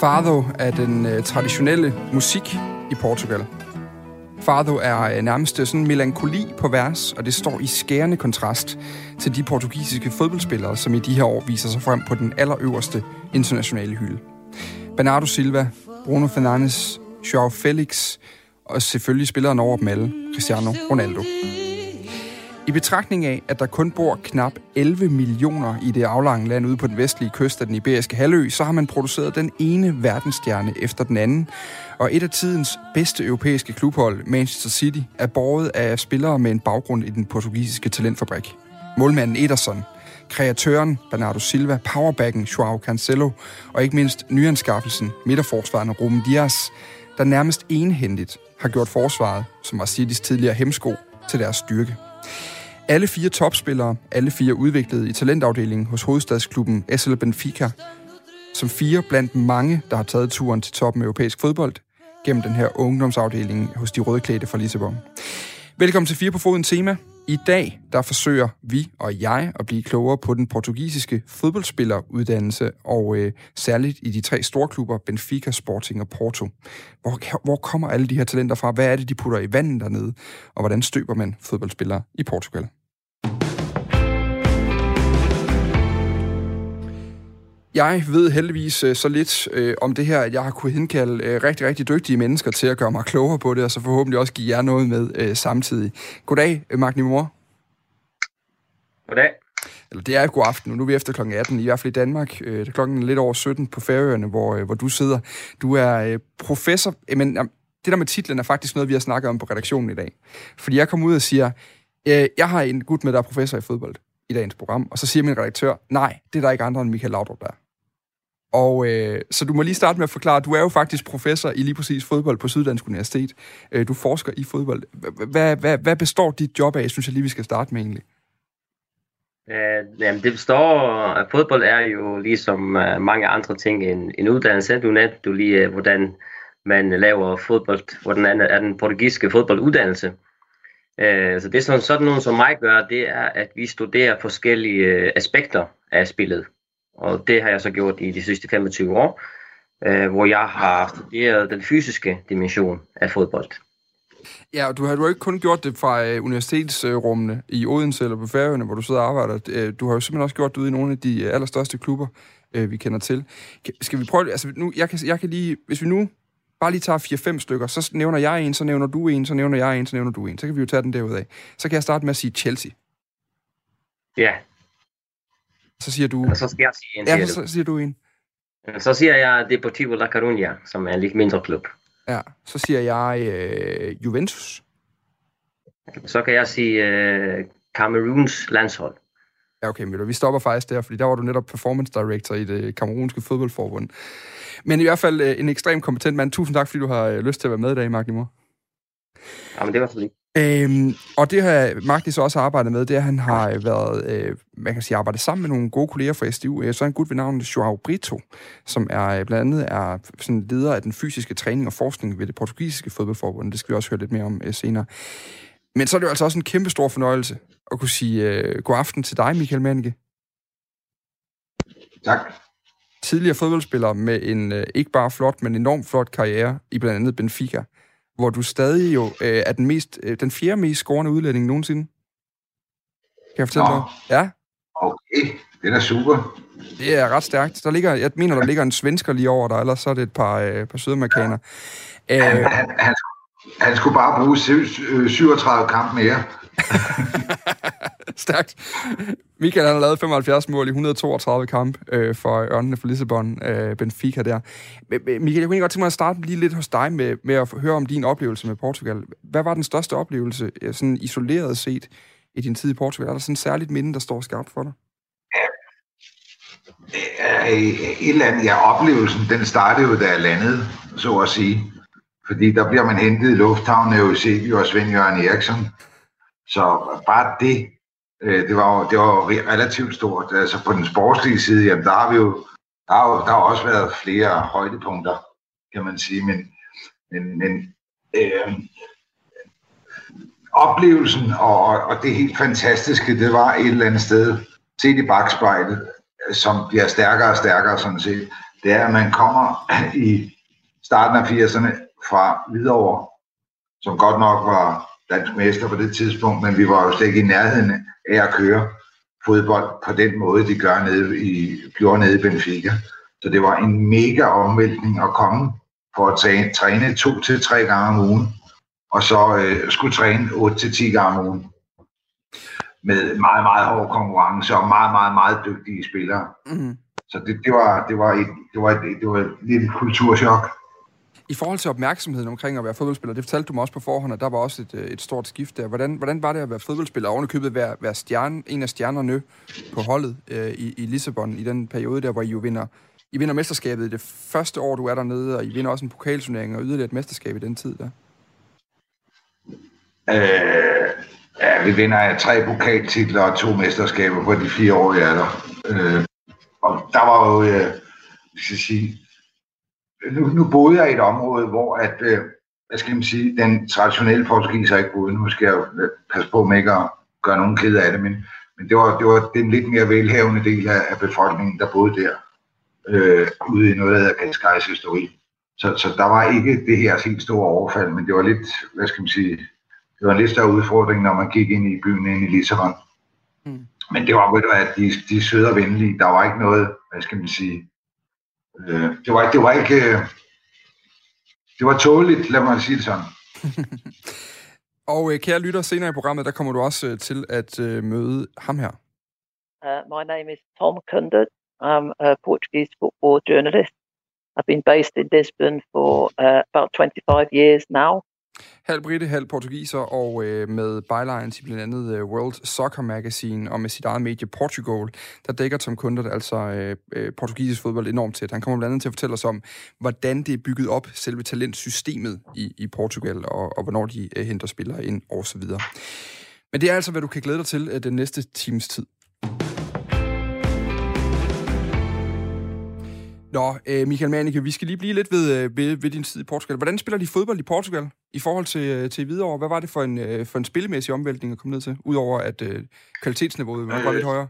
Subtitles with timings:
[0.00, 2.54] Fado er den øh, traditionelle musik
[2.90, 3.46] i Portugal.
[4.40, 8.78] Fado er øh, nærmest sådan melankoli på vers, og det står i skærende kontrast
[9.18, 13.02] til de portugisiske fodboldspillere, som i de her år viser sig frem på den allerøverste
[13.34, 14.29] internationale hylde.
[15.00, 15.66] Bernardo Silva,
[16.04, 17.00] Bruno Fernandes,
[17.34, 18.18] Joao Felix
[18.64, 21.22] og selvfølgelig spilleren over dem alle, Cristiano Ronaldo.
[22.66, 26.76] I betragtning af, at der kun bor knap 11 millioner i det aflange land ude
[26.76, 30.74] på den vestlige kyst af den iberiske halvø, så har man produceret den ene verdensstjerne
[30.82, 31.48] efter den anden.
[31.98, 36.60] Og et af tidens bedste europæiske klubhold, Manchester City, er borget af spillere med en
[36.60, 38.56] baggrund i den portugisiske talentfabrik.
[38.98, 39.82] Målmanden Ederson,
[40.30, 43.30] kreatøren Bernardo Silva, powerbacken Joao Cancelo
[43.72, 46.72] og ikke mindst nyanskaffelsen midterforsvarende Ruben Dias,
[47.18, 50.94] der nærmest enhændigt har gjort forsvaret, som var Citys tidligere hemsko,
[51.30, 51.96] til deres styrke.
[52.88, 57.70] Alle fire topspillere, alle fire udviklet i talentafdelingen hos hovedstadsklubben SL Benfica,
[58.54, 61.74] som fire blandt mange, der har taget turen til toppen af europæisk fodbold,
[62.24, 64.96] gennem den her ungdomsafdeling hos de rødklædte fra Lissabon.
[65.76, 66.96] Velkommen til Fire på Foden tema.
[67.28, 73.16] I dag der forsøger vi og jeg at blive klogere på den portugisiske fodboldspilleruddannelse, og
[73.16, 76.48] øh, særligt i de tre store klubber, Benfica, Sporting og Porto.
[77.02, 78.70] Hvor, hvor kommer alle de her talenter fra?
[78.70, 80.12] Hvad er det, de putter i vandet dernede?
[80.54, 82.68] Og hvordan støber man fodboldspillere i Portugal?
[87.74, 91.24] Jeg ved heldigvis øh, så lidt øh, om det her, at jeg har kunnet henkalde
[91.24, 94.18] øh, rigtig, rigtig dygtige mennesker til at gøre mig klogere på det, og så forhåbentlig
[94.18, 95.92] også give jer noget med øh, samtidig.
[96.26, 97.32] Goddag, øh, Magni Mor.
[99.08, 99.30] Goddag.
[99.90, 100.82] Eller det er god aften nu.
[100.82, 101.32] Er vi efter kl.
[101.32, 102.40] 18, i hvert fald i Danmark.
[102.44, 105.18] Øh, det er klokken lidt over 17 på Færøerne, hvor, øh, hvor du sidder.
[105.62, 106.94] Du er øh, professor...
[107.08, 107.36] Øh, men
[107.84, 110.12] det der med titlen er faktisk noget, vi har snakket om på redaktionen i dag.
[110.58, 111.50] Fordi jeg kommer ud og siger,
[112.08, 113.94] øh, jeg har en gut med, der er professor i fodbold
[114.30, 116.90] i dagens program, og så siger min redaktør, nej, det er der ikke andre end
[116.90, 117.46] Michael Laudrup, der
[118.52, 121.50] og øh, så du må lige starte med at forklare, du er jo faktisk professor
[121.50, 123.34] i lige præcis fodbold på Syddansk Universitet.
[123.72, 124.82] Øh, du forsker i fodbold.
[125.26, 128.02] Hvad, hvad, hvad består dit job af, synes jeg lige, vi skal starte med egentlig?
[129.46, 130.80] Uh, jamen, det består,
[131.14, 134.80] at fodbold er jo ligesom uh, mange andre ting en, en uddannelse.
[134.80, 136.14] Du nævnte du lige, uh, hvordan
[136.66, 140.08] man laver fodbold, hvordan er, er den portugiske fodbolduddannelse.
[140.98, 145.02] Uh, så det, som sådan nogen som mig gør, det er, at vi studerer forskellige
[145.02, 146.46] uh, aspekter af spillet.
[147.00, 149.20] Og det har jeg så gjort i de sidste 25 år,
[149.86, 153.50] øh, hvor jeg har studeret den fysiske dimension af fodbold.
[154.54, 158.16] Ja, og du har jo ikke kun gjort det fra øh, universitetsrummene i Odense eller
[158.16, 159.38] på Færøerne, hvor du sidder og arbejder.
[159.48, 161.78] Øh, du har jo simpelthen også gjort det ude i nogle af de øh, allerstørste
[161.78, 162.06] klubber,
[162.54, 163.24] øh, vi kender til.
[163.80, 165.56] Skal vi prøve Altså, nu, jeg, kan, jeg kan lige...
[165.66, 166.08] Hvis vi nu
[166.60, 169.58] bare lige tager 4-5 stykker, så nævner jeg en, så nævner du en, så nævner
[169.58, 170.38] jeg en, så nævner du en.
[170.38, 171.26] Så kan vi jo tage den derud af.
[171.58, 172.70] Så kan jeg starte med at sige Chelsea.
[174.16, 174.32] Ja,
[175.80, 176.26] så siger du...
[176.30, 177.20] Og så skal jeg sige en.
[177.20, 177.96] Ja, så, så siger du en.
[178.78, 181.68] Så siger jeg Deportivo La Coruña, som er en lidt mindre klub.
[182.08, 184.62] Ja, så siger jeg øh, Juventus.
[186.06, 188.96] Så kan jeg sige øh, Cameroons landshold.
[189.62, 192.44] Ja, okay, men vi stopper faktisk der, fordi der var du netop performance director i
[192.44, 193.88] det kamerunske fodboldforbund.
[194.64, 196.32] Men i hvert fald øh, en ekstremt kompetent mand.
[196.32, 198.32] Tusind tak, fordi du har øh, lyst til at være med i dag, Mark Nimor.
[199.58, 200.12] Jamen, det var så lidt.
[200.38, 204.10] Øhm, og det har Magdi så også arbejdet med, det er, at han har været,
[204.10, 206.62] øh, man kan sige, arbejdet sammen med nogle gode kolleger fra SDU.
[206.62, 208.20] Øh, så er en gut ved navnet Joao Brito,
[208.66, 212.26] som er øh, blandt andet er sådan leder af den fysiske træning og forskning ved
[212.26, 213.52] det portugisiske fodboldforbund.
[213.52, 214.84] Det skal vi også høre lidt mere om øh, senere.
[215.74, 217.38] Men så er det jo altså også en kæmpe stor fornøjelse
[217.72, 219.94] at kunne sige øh, god aften til dig, Michael Manneke.
[222.04, 222.20] Tak.
[223.02, 227.16] Tidligere fodboldspiller med en øh, ikke bare flot, men enormt flot karriere i blandt andet
[227.16, 227.64] Benfica
[228.20, 231.86] hvor du stadig jo øh, er den, mest, øh, den fjerde mest scorende udlænding nogensinde.
[233.36, 233.82] Kan jeg fortælle dig?
[234.10, 234.28] Ja.
[234.74, 236.36] Okay, det er super.
[236.78, 237.60] Det er ret stærkt.
[237.64, 240.02] Der ligger, jeg mener, der ligger en svensker lige over dig, ellers så er det
[240.02, 241.38] et par, øh, par sydamerikanere.
[242.10, 242.94] Han, han, han,
[243.60, 244.36] han skulle bare bruge
[245.08, 246.22] 37 kampe mere.
[248.16, 248.54] Stærkt.
[249.40, 253.76] Michael han har lavet 75 mål i 132 kampe øh, for Ørnene for Lissabon, øh,
[253.76, 254.40] Benfica der.
[254.90, 257.52] Michael, jeg kunne godt tænke mig at starte lige lidt hos dig med, med at
[257.60, 258.96] høre om din oplevelse med Portugal.
[259.22, 261.88] Hvad var den største oplevelse, sådan isoleret set,
[262.34, 263.08] i din tid i Portugal?
[263.08, 264.72] Er der sådan et særligt minde, der står skarpt for dig?
[267.18, 270.66] Ja, et eller andet, ja, oplevelsen, den startede jo, da jeg landede,
[270.96, 271.72] så at sige.
[272.26, 275.66] Fordi der bliver man hentet i lufthavnen af Eusebio og Svend Jørgen Eriksson.
[276.50, 276.62] Så
[277.06, 277.70] bare det,
[278.22, 280.32] øh, det var, det var relativt stort.
[280.34, 282.46] Altså på den sportslige side, jamen der har vi jo
[282.90, 285.16] der har, der har også været flere højdepunkter,
[285.72, 286.52] kan man sige, men,
[287.10, 287.74] men, men
[288.16, 288.58] øh,
[290.52, 294.38] oplevelsen og, og det helt fantastiske, det var et eller andet sted,
[294.82, 295.90] set i bagspejlet,
[296.32, 298.28] som bliver stærkere og stærkere sådan set,
[298.62, 300.36] det er, at man kommer i
[300.82, 301.72] starten af 80'erne
[302.08, 303.06] fra Hvidovre,
[303.82, 307.20] som godt nok var dansk mester på det tidspunkt, men vi var jo slet ikke
[307.20, 308.68] i nærheden af at køre
[309.24, 312.72] fodbold på den måde, de gør nede i, gjorde nede i Benfica.
[313.22, 315.52] Så det var en mega omvæltning at komme
[315.96, 318.28] for at træne, træne to til tre gange om ugen,
[318.92, 321.46] og så øh, skulle træne 8 til 10 gange om ugen.
[322.84, 326.26] Med meget, meget hård konkurrence og meget, meget, meget dygtige spillere.
[326.46, 326.76] Mm.
[327.08, 330.59] Så det, det, var, det, var et, det, var et, det var et lille kulturschok.
[331.30, 334.12] I forhold til opmærksomheden omkring at være fodboldspiller, det fortalte du mig også på forhånd,
[334.12, 335.66] at der var også et, øh, et stort skift der.
[335.66, 339.22] Hvordan, hvordan var det at være fodboldspiller, og købet være, være stjerne, en af stjernerne
[339.72, 342.66] på holdet øh, i, i Lissabon i den periode der, hvor I jo vinder,
[343.12, 345.88] I vinder mesterskabet i det første år, du er dernede, og I vinder også en
[345.88, 347.90] pokalturnering og yderligere et mesterskab i den tid der?
[350.10, 350.90] Øh,
[351.40, 355.46] ja, vi vinder tre pokaltitler og to mesterskaber på de fire år, jeg er der.
[355.66, 356.04] Øh,
[356.62, 357.74] og der var jo, øh,
[358.36, 358.99] skal sige,
[360.12, 362.18] nu, nu boede jeg i et område, hvor at, øh,
[362.68, 365.14] hvad skal man sige, den traditionelle portugiser ikke boede.
[365.14, 366.88] Nu skal jeg jo øh, passe på med ikke at
[367.22, 368.12] gøre nogen ked af det, men,
[368.58, 372.02] men det var, det var den lidt mere velhavende del af, af befolkningen, der boede
[372.02, 372.12] der,
[372.88, 375.08] øh, ude i noget, der hedder Cascais historie.
[375.58, 378.86] Så, så der var ikke det her helt store overfald, men det var lidt, hvad
[378.86, 379.36] skal man sige,
[379.98, 382.74] det var en lidt større udfordring, når man gik ind i byen ind i Lissabon.
[383.46, 383.66] Mm.
[383.92, 385.98] Men det var, ved du, at de, de søde og venlige.
[385.98, 387.70] Der var ikke noget, hvad skal man sige,
[388.68, 389.98] øh, det, var, det var ikke, øh,
[391.58, 393.04] det var tåligt, lad mig sige det sådan.
[394.94, 397.84] og øh, kære lytter, senere i programmet, der kommer du også øh, til at øh,
[397.84, 398.70] møde ham her.
[399.66, 401.28] Uh, my name is Tom Kundert.
[401.62, 403.74] I'm a Portuguese football journalist.
[404.36, 408.02] I've been based in Lisbon for uh, about 25 years now.
[408.62, 413.52] Halv britte, halv portugiser, og øh, med bylines i blandt andet øh, World Soccer Magazine,
[413.52, 414.88] og med sit eget medie Portugal,
[415.26, 418.30] der dækker Tom Kundert altså øh, øh, portugisisk fodbold enormt tæt.
[418.30, 419.42] Han kommer blandt andet til at fortælle os om,
[419.78, 424.26] hvordan det er bygget op, selve talentsystemet i, i Portugal, og, og hvornår de øh,
[424.26, 425.60] henter spillere ind, og så videre.
[426.52, 428.86] Men det er altså, hvad du kan glæde dig til øh, den næste times tid.
[433.32, 436.20] Nå, øh, Michael Manike, vi skal lige blive lidt ved, øh, ved, ved din tid
[436.20, 436.56] i Portugal.
[436.56, 439.38] Hvordan spiller de fodbold i Portugal i forhold til, øh, til Hvidovre?
[439.38, 442.42] Hvad var det for en, for en spillemæssig omvæltning at komme ned til, udover at
[442.42, 442.64] øh,
[443.02, 444.28] kvalitetsniveauet var øh, lidt højere?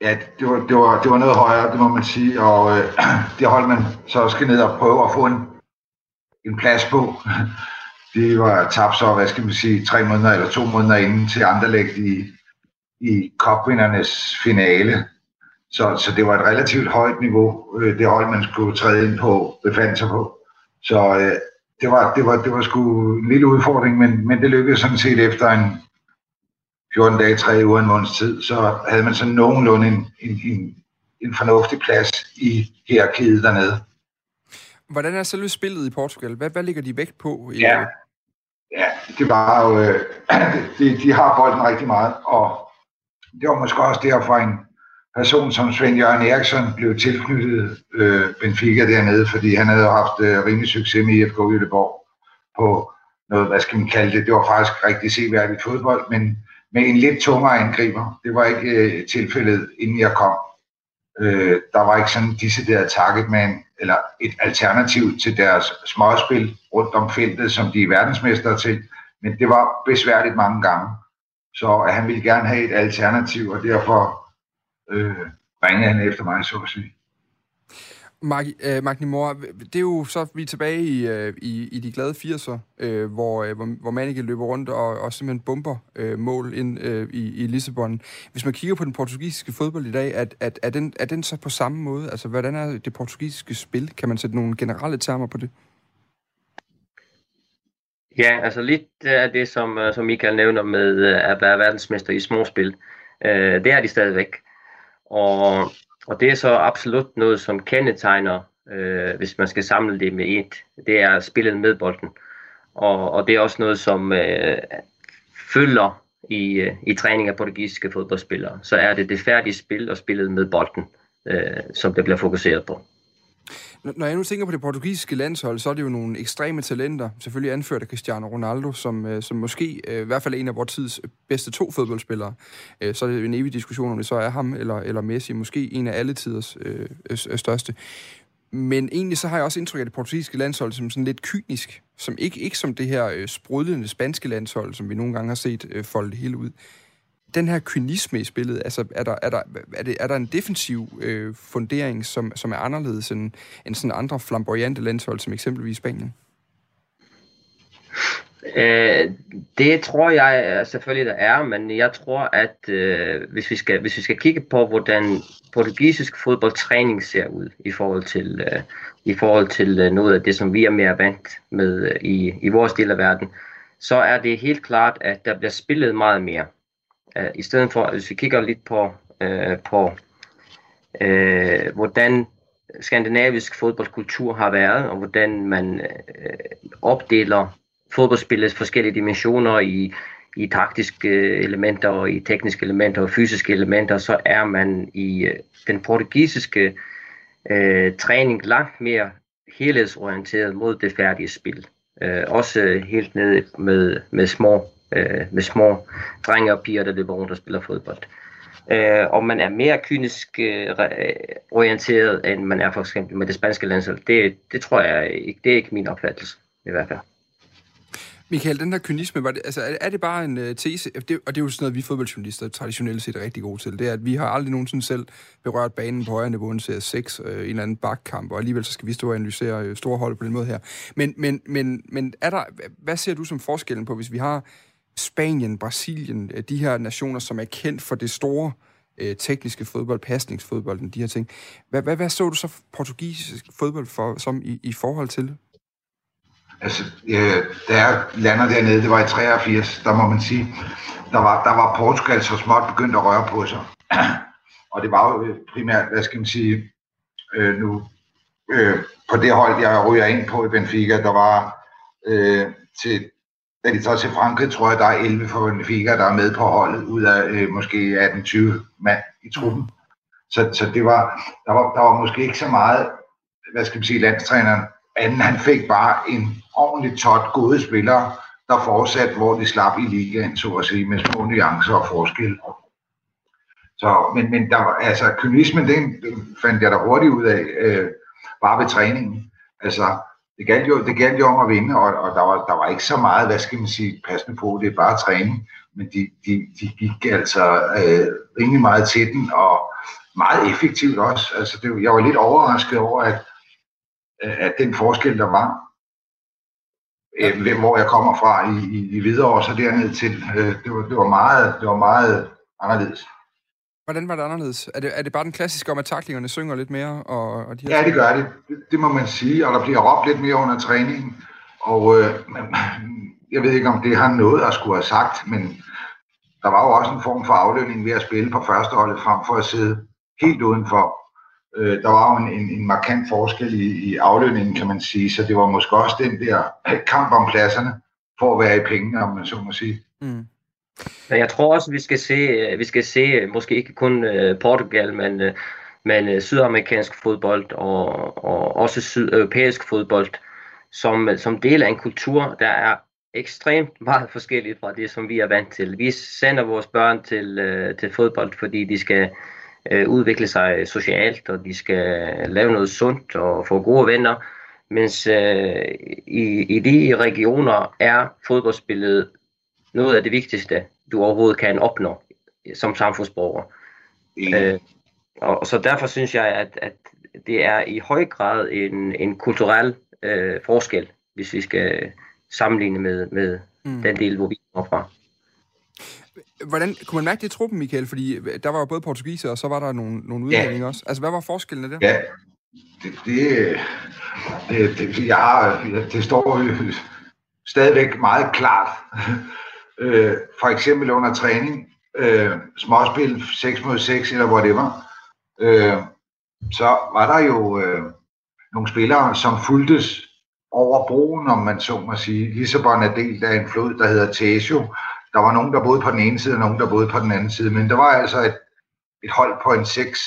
[0.00, 2.84] Ja, det var, det, var, det var noget højere, det må man sige, og øh,
[3.38, 5.38] det holdt man så skal ned og prøve at få en,
[6.44, 7.00] en plads på.
[8.14, 11.42] Det var tabt så, hvad skal man sige, tre måneder eller to måneder inden til
[11.42, 12.24] Anderlecht i,
[13.00, 15.04] i cupvindernes finale
[15.70, 19.18] så, så det var et relativt højt niveau, øh, det hold, man skulle træde ind
[19.18, 20.38] på, befandt sig på.
[20.82, 21.36] Så øh,
[21.80, 24.98] det, var, det, var, det var sgu en lille udfordring, men, men det lykkedes sådan
[24.98, 25.82] set efter en
[26.94, 30.76] 14 dage, 3 uger, en måneds tid, så havde man sådan nogenlunde en, en, en,
[31.20, 33.80] en fornuftig plads i hierarkiet dernede.
[34.88, 36.34] Hvordan er selve spillet i Portugal?
[36.34, 37.50] Hvad, hvad ligger de vægt på?
[37.54, 37.58] I...
[37.58, 37.84] Ja,
[38.76, 38.86] ja,
[39.18, 40.00] det var jo, øh,
[40.78, 42.70] de, de har bolden rigtig meget, og
[43.40, 44.58] det var måske også derfor en,
[45.16, 50.44] person som Svend Jørgen Eriksson blev tilknyttet øh, Benfica dernede, fordi han havde haft øh,
[50.44, 51.92] rimelig succes med IFK Göteborg
[52.58, 52.92] på
[53.30, 56.38] noget, hvad skal man kalde det, det var faktisk rigtig seværdigt fodbold, men
[56.72, 58.20] med en lidt tungere angriber.
[58.24, 60.34] Det var ikke øh, tilfældet, inden jeg kom.
[61.20, 67.10] Øh, der var ikke sådan decideret targetman, eller et alternativ til deres småspil rundt om
[67.10, 68.82] feltet, som de er verdensmestre til,
[69.22, 70.88] men det var besværligt mange gange.
[71.54, 74.19] Så han ville gerne have et alternativ, og derfor
[74.90, 75.16] øh,
[75.64, 76.94] ringede han efter mig, så at sige.
[78.22, 81.80] Mark, øh, Magni Mor, det er jo så, vi er tilbage i, øh, i, i
[81.80, 85.76] de glade 80'er, øh, hvor, øh, hvor, hvor Manike løber rundt og, og simpelthen bomber
[85.96, 88.00] øh, mål ind øh, i, i Lissabon.
[88.32, 91.22] Hvis man kigger på den portugisiske fodbold i dag, at, at, er, den, er den
[91.22, 92.10] så på samme måde?
[92.10, 93.90] Altså, hvordan er det portugisiske spil?
[93.96, 95.50] Kan man sætte nogle generelle termer på det?
[98.18, 102.12] Ja, altså lidt af det, som, øh, som Michael nævner med øh, at være verdensmester
[102.12, 102.74] i småspil.
[103.24, 104.36] Øh, det er de stadigvæk.
[105.10, 105.70] Og,
[106.06, 108.40] og det er så absolut noget, som kendetegner,
[108.70, 110.54] øh, hvis man skal samle det med et,
[110.86, 112.08] det er spillet med bolden.
[112.74, 114.58] Og, og det er også noget, som øh,
[115.52, 118.58] følger i, øh, i træning af portugisiske fodboldspillere.
[118.62, 120.84] Så er det det færdige spil og spillet med bolden,
[121.26, 122.80] øh, som det bliver fokuseret på.
[123.84, 127.10] Når jeg nu tænker på det portugisiske landshold, så er det jo nogle ekstreme talenter,
[127.18, 130.56] selvfølgelig anført af Cristiano Ronaldo, som, øh, som måske øh, i hvert fald en af
[130.56, 132.34] vores tids øh, bedste to fodboldspillere.
[132.92, 135.74] Så er det en evig diskussion, om det så er ham eller, eller Messi, måske
[135.74, 136.88] en af alle tiders øh,
[137.36, 137.74] største.
[138.52, 141.82] Men egentlig så har jeg også indtryk af det portugisiske landshold som sådan lidt kynisk,
[141.98, 145.34] som ikke, ikke som det her øh, sprudlende spanske landshold, som vi nogle gange har
[145.34, 146.50] set øh, folde hele ud
[147.34, 149.42] den her kynisme i spillet, altså er der, er der,
[149.76, 153.30] er det, er der en defensiv øh, fundering, som, som er anderledes end,
[153.66, 156.14] end sådan andre flamboyante landshold, som eksempelvis Spanien?
[158.56, 159.10] Øh,
[159.58, 163.96] det tror jeg selvfølgelig der er, men jeg tror, at øh, hvis, vi skal, hvis
[163.96, 165.18] vi skal kigge på, hvordan
[165.52, 168.62] portugisisk fodboldtræning ser ud i forhold til, øh,
[169.04, 172.34] i forhold til øh, noget af det, som vi er mere vant med øh, i,
[172.42, 173.28] i vores del af verden,
[173.78, 176.46] så er det helt klart, at der bliver spillet meget mere.
[177.16, 179.92] Øh, I stedet for, hvis vi kigger lidt på, øh, på
[181.00, 182.26] øh, hvordan
[182.80, 186.36] skandinavisk fodboldkultur har været, og hvordan man øh,
[186.82, 187.58] opdeler
[187.92, 189.92] fodboldspillets forskellige dimensioner i,
[190.36, 195.24] i taktiske øh, elementer, og i tekniske elementer og fysiske elementer, så er man i
[195.24, 195.36] øh,
[195.66, 196.74] den portugisiske
[197.50, 199.10] øh, træning langt mere
[199.58, 201.66] helhedsorienteret mod det færdige spil.
[202.02, 205.86] Øh, også helt ned med, med små øh, med små
[206.26, 207.98] drenge og piger, der løber rundt og spiller fodbold.
[208.70, 211.14] Øh, og man er mere kynisk øh, øh,
[211.50, 213.98] orienteret, end man er for eksempel med det spanske landshold.
[214.06, 216.98] Det, det tror jeg ikke, det er ikke min opfattelse i hvert fald.
[218.32, 221.34] Michael, den der kynisme, var det, altså, er, det bare en uh, tese, det, og
[221.34, 223.92] det er jo sådan noget, vi fodboldjournalister traditionelt set er rigtig gode til, det er,
[223.92, 225.06] at vi har aldrig nogensinde selv
[225.44, 228.64] berørt banen på højere niveau end Serie 6, øh, en eller anden bakkamp, og alligevel
[228.64, 230.58] så skal vi stå og analysere øh, store hold på den måde her.
[230.96, 232.44] Men, men, men, men er der,
[232.78, 234.44] hvad ser du som forskellen på, hvis vi har
[235.00, 238.52] Spanien, Brasilien, øh, de her nationer, som er kendt for det store
[238.98, 241.28] øh, tekniske fodbold, pasningsfodbold, de her ting.
[241.70, 245.36] Hvad, hvad, hvad så du så portugisisk fodbold for, som i, i forhold til
[246.62, 250.54] Altså, øh, da jeg lander dernede, det var i 83, der må man sige,
[251.12, 253.64] der var, der var Portugal så småt begyndt at røre på sig.
[254.72, 256.70] Og det var jo øh, primært, hvad skal man sige,
[257.34, 257.82] øh, nu
[258.52, 258.78] øh,
[259.10, 261.66] på det hold, jeg ryger ind på i Benfica, der var
[262.06, 262.46] øh,
[262.82, 263.10] til
[263.64, 266.34] da de tager til Frankrig, tror jeg, der er 11 for Benfica, der er med
[266.34, 268.38] på holdet, ud af øh, måske 18-20
[268.80, 269.70] mand i truppen.
[270.30, 271.02] Så, så det var,
[271.46, 272.90] der, var, der var måske ikke så meget,
[273.52, 274.62] hvad skal man sige, landstræneren,
[274.96, 278.12] anden han fik bare en ordentligt tot gode spillere,
[278.48, 282.38] der fortsat, hvor de slap i ligaen, så at sige, med små nuancer og forskel.
[283.78, 287.44] Så, men, men der var, altså, kynismen, den, den fandt jeg da hurtigt ud af,
[287.58, 287.90] øh,
[288.42, 289.30] bare ved træningen.
[289.60, 289.98] Altså,
[290.40, 292.68] det galt jo, det galt jo om at vinde, og, og der, var, der var
[292.68, 296.10] ikke så meget, hvad skal man sige, passende på, det er bare træning, men de,
[296.26, 297.44] de, de gik altså
[297.80, 298.06] øh,
[298.40, 299.72] rimelig meget til den, og
[300.16, 301.34] meget effektivt også.
[301.36, 303.18] Altså det, jeg var lidt overrasket over, at,
[304.20, 305.48] at den forskel, der var,
[307.20, 310.72] øh, hvor jeg kommer fra i, i, i videre og så derned til, øh, det,
[310.74, 312.30] var, det, var meget, det var meget
[312.60, 313.06] anderledes.
[313.90, 314.70] Hvordan var det anderledes?
[314.74, 317.02] Er det, er det bare den klassiske om, at taklingerne synger lidt mere?
[317.02, 318.26] Og, og de her ja, det gør det.
[318.70, 318.80] det.
[318.80, 321.16] Må man sige, og der bliver råbt lidt mere under træningen.
[321.60, 322.14] Og øh,
[323.32, 325.62] jeg ved ikke, om det har noget at skulle have sagt, men
[326.42, 329.34] der var jo også en form for aflønning ved at spille på førsteholdet, frem for
[329.34, 329.86] at sidde
[330.20, 330.96] helt udenfor.
[331.56, 335.10] Øh, der var jo en, en, en markant forskel i, i aflønningen, kan man sige,
[335.10, 336.42] så det var måske også den der
[336.92, 337.72] kamp om pladserne
[338.18, 339.82] for at være i penge, om man så må sige.
[340.00, 340.26] Mm.
[341.10, 344.04] Men jeg tror også, vi skal se, øh, vi skal se øh, måske ikke kun
[344.04, 345.22] øh, Portugal, men,
[345.84, 350.08] men sydamerikansk fodbold og, og også sydeuropæisk fodbold
[350.72, 352.76] som, som del af en kultur, der er
[353.14, 355.78] ekstremt meget forskelligt fra det, som vi er vant til.
[355.78, 357.38] Vi sender vores børn til,
[357.78, 359.10] til fodbold, fordi de skal
[359.86, 364.14] udvikle sig socialt, og de skal lave noget sundt og få gode venner.
[364.70, 365.64] Mens øh,
[366.06, 369.10] i, i de regioner er fodboldspillet
[369.72, 372.02] noget af det vigtigste, du overhovedet kan opnå
[372.54, 373.42] som samfundsborger.
[374.16, 374.34] Mm.
[374.34, 374.60] Øh,
[375.22, 376.72] og så derfor synes jeg, at, at
[377.26, 381.92] det er i høj grad en, en kulturel øh, forskel, hvis vi skal
[382.32, 383.82] sammenligne med, med mm.
[383.82, 384.84] den del, hvor vi kommer fra.
[386.48, 387.86] Hvordan, kunne man mærke det i truppen, Michael?
[387.86, 390.66] Fordi der var jo både portugiser, og så var der nogle, nogle udlændinge ja.
[390.66, 390.82] også.
[390.86, 391.78] Altså, hvad var forskellen der?
[391.80, 392.00] Ja,
[392.82, 393.56] det, det,
[394.48, 395.60] det, det, jeg,
[395.92, 396.72] det står jo
[397.46, 398.68] stadigvæk meget klart
[399.80, 404.70] øh, for eksempel under træning, øh, småspil 6 mod 6 eller whatever,
[405.40, 405.76] øh,
[406.52, 407.82] så var der jo øh,
[408.54, 410.02] nogle spillere, som fuldtes
[410.50, 412.34] over broen, om man så må sige.
[412.34, 414.58] Lissabon er delt af en flod, der hedder Tesio.
[415.12, 417.12] Der var nogen, der boede på den ene side, og nogen, der boede på den
[417.12, 417.50] anden side.
[417.50, 418.38] Men der var altså et,
[419.04, 420.00] et hold på en seks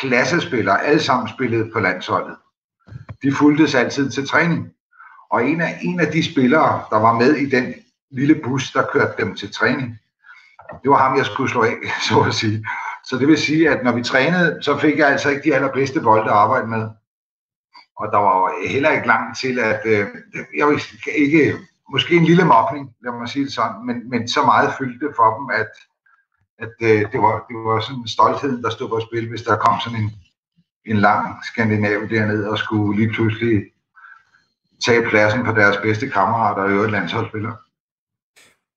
[0.00, 2.36] klassespillere, alle sammen spillede på landsholdet.
[3.22, 4.70] de fulgtes altid til træning.
[5.30, 7.74] Og en af, en af de spillere, der var med i den
[8.14, 9.98] lille bus, der kørte dem til træning,
[10.82, 11.76] det var ham, jeg skulle slå af,
[12.08, 12.66] så at sige.
[13.04, 16.00] Så det vil sige, at når vi trænede, så fik jeg altså ikke de allerbedste
[16.00, 16.88] bolde at arbejde med.
[17.96, 20.06] Og der var heller ikke langt til, at øh,
[20.56, 20.80] jeg var
[21.14, 21.58] ikke,
[21.92, 25.36] måske en lille mobning, lad mig sige det sådan, men, men så meget fyldte for
[25.36, 25.72] dem, at,
[26.58, 29.80] at øh, det, var, det var sådan stoltheden, der stod på spil, hvis der kom
[29.80, 30.12] sådan en,
[30.86, 33.62] en lang skandinav dernede og skulle lige pludselig
[34.84, 37.56] tage pladsen på deres bedste kammerater og øvrigt landsholdsspillere.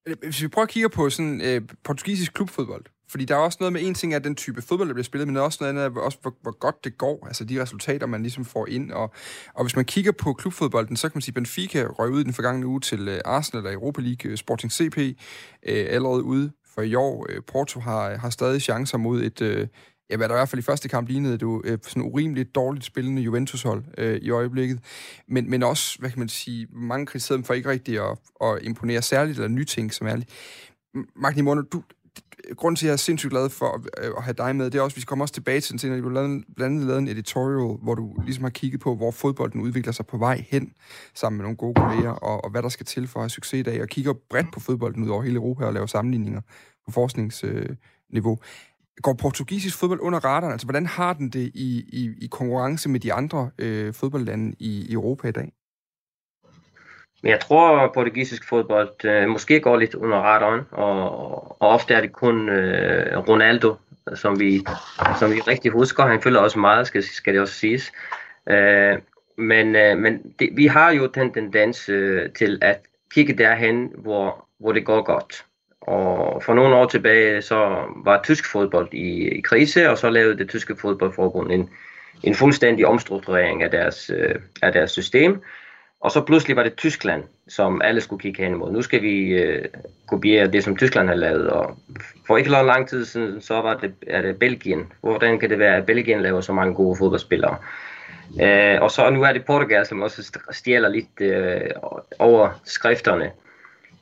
[0.07, 3.57] Øh, hvis vi prøver at kigge på sådan øh, portugisisk klubfodbold, fordi der er også
[3.59, 5.57] noget med, en ting af den type fodbold, der bliver spillet, men der er også
[5.61, 8.67] noget andet af, også, hvor, hvor godt det går, altså de resultater, man ligesom får
[8.67, 8.91] ind.
[8.91, 9.13] Og,
[9.53, 12.23] og hvis man kigger på klubfodbolden, så kan man sige, at Benfica røg ud i
[12.23, 15.15] den forgangne uge til øh, Arsenal eller Europa League, øh, Sporting CP, øh,
[15.63, 17.25] allerede ude for i år.
[17.29, 19.67] Øh, Porto har, har stadig chancer mod et, øh,
[20.09, 22.85] ja, hvad der i hvert fald i første kamp lignede, du øh, sådan urimeligt dårligt
[22.85, 24.79] spillende Juventus-hold øh, i øjeblikket.
[25.27, 28.59] Men, men også, hvad kan man sige, mange kritiserede dem for ikke rigtig at, at
[28.61, 30.29] imponere særligt, eller nyting som ærligt.
[31.15, 31.83] Magni Mono, du,
[32.55, 34.81] grunden til, at jeg er sindssygt glad for at, at have dig med, det er
[34.81, 37.77] også, at vi kommer også tilbage til den senere, du blandt andet lavet en editorial,
[37.83, 40.73] hvor du ligesom har kigget på, hvor fodbolden udvikler sig på vej hen,
[41.15, 43.59] sammen med nogle gode kolleger, og, og hvad der skal til for at have succes
[43.59, 46.41] i dag, og kigger bredt på fodbolden ud over hele Europa og laver sammenligninger
[46.85, 48.39] på forskningsniveau.
[49.01, 50.51] Går portugisisk fodbold under radaren?
[50.51, 54.85] Altså, hvordan har den det i, i, i konkurrence med de andre øh, fodboldlande i,
[54.89, 55.51] i Europa i dag?
[57.23, 61.93] Men jeg tror, at portugisisk fodbold øh, måske går lidt under radaren, og, og ofte
[61.93, 63.75] er det kun øh, Ronaldo,
[64.15, 64.65] som vi,
[65.19, 66.05] som vi rigtig husker.
[66.05, 67.91] Han følger også meget, skal, skal det også siges.
[68.49, 68.97] Øh,
[69.37, 74.47] men øh, men det, vi har jo den tendens øh, til at kigge derhen, hvor,
[74.59, 75.45] hvor det går godt.
[75.87, 80.37] Og for nogle år tilbage, så var tysk fodbold i, i krise, og så lavede
[80.37, 81.69] det tyske fodboldforbund en,
[82.23, 85.41] en fuldstændig omstrukturering af deres, øh, af deres system.
[86.01, 88.71] Og så pludselig var det Tyskland, som alle skulle kigge hen imod.
[88.71, 89.65] Nu skal vi øh,
[90.07, 91.49] kopiere det, som Tyskland har lavet.
[91.49, 91.77] Og
[92.27, 94.93] for ikke lang tid siden, så var det, er det Belgien.
[95.01, 97.57] Hvordan kan det være, at Belgien laver så mange gode fodboldspillere?
[98.41, 101.61] Øh, og så nu er det Portugal, som også stjæler lidt øh,
[102.19, 103.31] over skrifterne.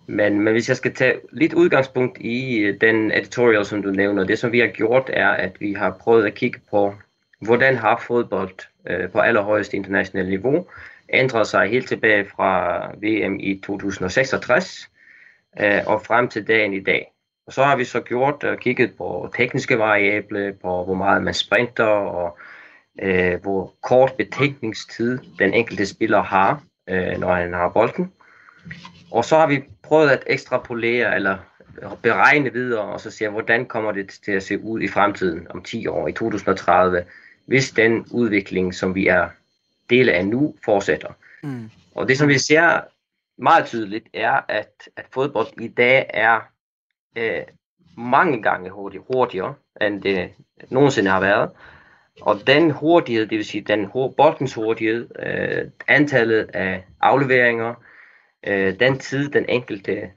[0.07, 4.23] Men, men hvis jeg skal tage lidt udgangspunkt i øh, den editorial, som du nævner,
[4.23, 6.95] det som vi har gjort, er, at vi har prøvet at kigge på,
[7.41, 8.55] hvordan har fodbold
[8.87, 10.65] øh, på allerhøjeste internationale niveau
[11.09, 14.89] ændret sig helt tilbage fra VM i 2066
[15.59, 17.11] øh, og frem til dagen i dag.
[17.47, 21.33] Og så har vi så gjort og kigget på tekniske variable, på hvor meget man
[21.33, 22.37] sprinter og
[23.01, 28.11] øh, hvor kort betænkningstid den enkelte spiller har, øh, når han har bolden.
[29.15, 31.37] Og så har vi prøvet at ekstrapolere eller
[32.01, 35.63] beregne videre, og så se, hvordan kommer det til at se ud i fremtiden om
[35.63, 37.05] 10 år, i 2030,
[37.45, 39.29] hvis den udvikling, som vi er
[39.89, 41.13] dele af nu, fortsætter.
[41.43, 41.69] Mm.
[41.95, 42.81] Og det, som vi ser
[43.37, 46.39] meget tydeligt, er, at, at fodbold i dag er
[47.17, 47.43] øh,
[47.97, 50.31] mange gange hurtig, hurtigere, end det
[50.69, 51.49] nogensinde har været.
[52.21, 57.75] Og den hurtighed, det vil sige den boldens hurtighed, øh, antallet af afleveringer,
[58.47, 60.11] øh, den tid, den enkelte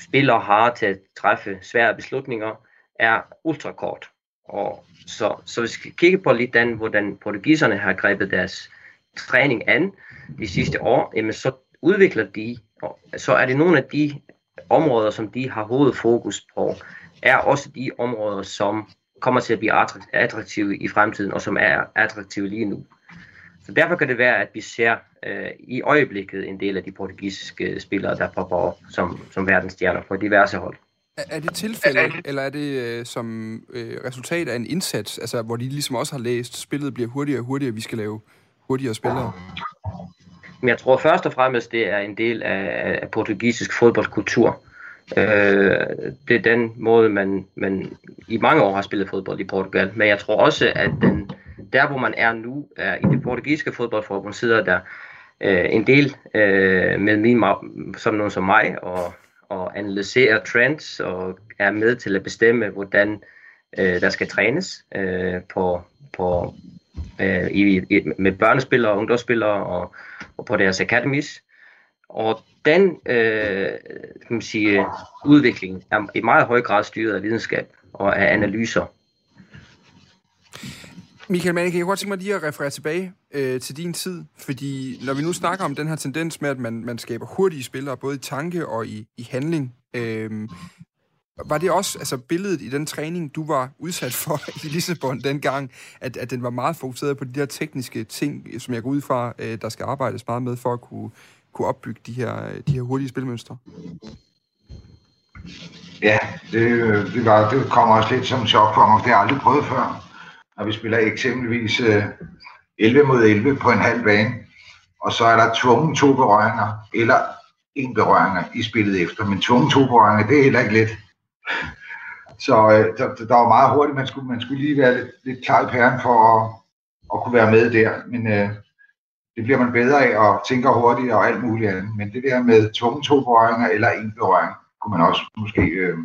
[0.00, 2.66] spiller har til at træffe svære beslutninger,
[2.98, 4.10] er ultrakort.
[4.44, 8.70] Og så, så hvis vi kigger på lidt den, hvordan portugiserne har grebet deres
[9.16, 9.92] træning an
[10.38, 11.52] de sidste år, jamen så
[11.82, 14.20] udvikler de, og så er det nogle af de
[14.68, 16.74] områder, som de har hovedfokus på,
[17.22, 19.72] er også de områder, som kommer til at blive
[20.12, 22.86] attraktive i fremtiden, og som er attraktive lige nu.
[23.70, 26.92] Så derfor kan det være, at vi ser øh, i øjeblikket en del af de
[26.92, 30.76] portugisiske spillere, der popper som, som verdensstjerner på diverse hold.
[31.16, 35.42] Er, er det tilfældet, eller er det øh, som øh, resultat af en indsats, altså
[35.42, 38.20] hvor de ligesom også har læst, spillet bliver hurtigere og hurtigere, vi skal lave
[38.58, 39.32] hurtigere spillere?
[40.60, 44.62] Men jeg tror først og fremmest, det er en del af, af portugisisk fodboldkultur.
[45.16, 45.24] Øh,
[46.28, 47.96] det er den måde, man, man
[48.28, 49.90] i mange år har spillet fodbold i Portugal.
[49.94, 51.30] Men jeg tror også, at den,
[51.72, 54.80] der hvor man er nu, er i det portugisiske fodboldforbund, sidder der
[55.40, 57.44] øh, en del øh, med min,
[57.96, 59.12] som nogen som mig, og,
[59.48, 63.22] og analyserer trends, og er med til at bestemme, hvordan
[63.78, 66.54] øh, der skal trænes øh, på, på,
[67.20, 69.94] øh, i, i, med børnespillere og ungdomsspillere og,
[70.36, 71.42] og på deres academies.
[72.08, 73.68] Og den øh,
[74.26, 74.86] kan man sige,
[75.24, 78.86] udvikling er i meget høj grad styret af videnskab og af analyser.
[81.30, 84.24] Michael Manning, jeg jeg godt tænke mig lige at referere tilbage øh, til din tid,
[84.38, 87.64] fordi når vi nu snakker om den her tendens med, at man, man skaber hurtige
[87.64, 90.48] spillere, både i tanke og i, i handling, øh,
[91.44, 95.70] var det også altså, billedet i den træning, du var udsat for i Lissabon dengang,
[96.00, 99.00] at, at den var meget fokuseret på de der tekniske ting, som jeg går ud
[99.00, 101.10] fra, øh, der skal arbejdes meget med for at kunne,
[101.52, 103.56] kunne opbygge de her, de her hurtige spilmønstre?
[106.02, 106.18] Ja,
[106.52, 109.12] det, øh, det, var, det kommer også lidt som en chok for mig, det har
[109.12, 110.09] jeg aldrig prøvet før.
[110.60, 112.04] Når vi spiller eksempelvis øh,
[112.78, 114.34] 11 mod 11 på en halv bane,
[115.00, 117.18] og så er der tvunget to berøringer, eller
[117.74, 120.88] en berøringer i spillet efter, men tvunget to berøringer, det er heller ikke let.
[122.38, 125.44] Så øh, der, der var meget hurtigt, man skulle, man skulle lige være lidt, lidt
[125.44, 126.50] klar i pæren for at,
[127.14, 128.48] at kunne være med der, men øh,
[129.36, 131.96] det bliver man bedre af og tænker hurtigt og alt muligt andet.
[131.96, 135.98] Men det der med tvunget to berøringer eller en berøring, kunne man også måske øh,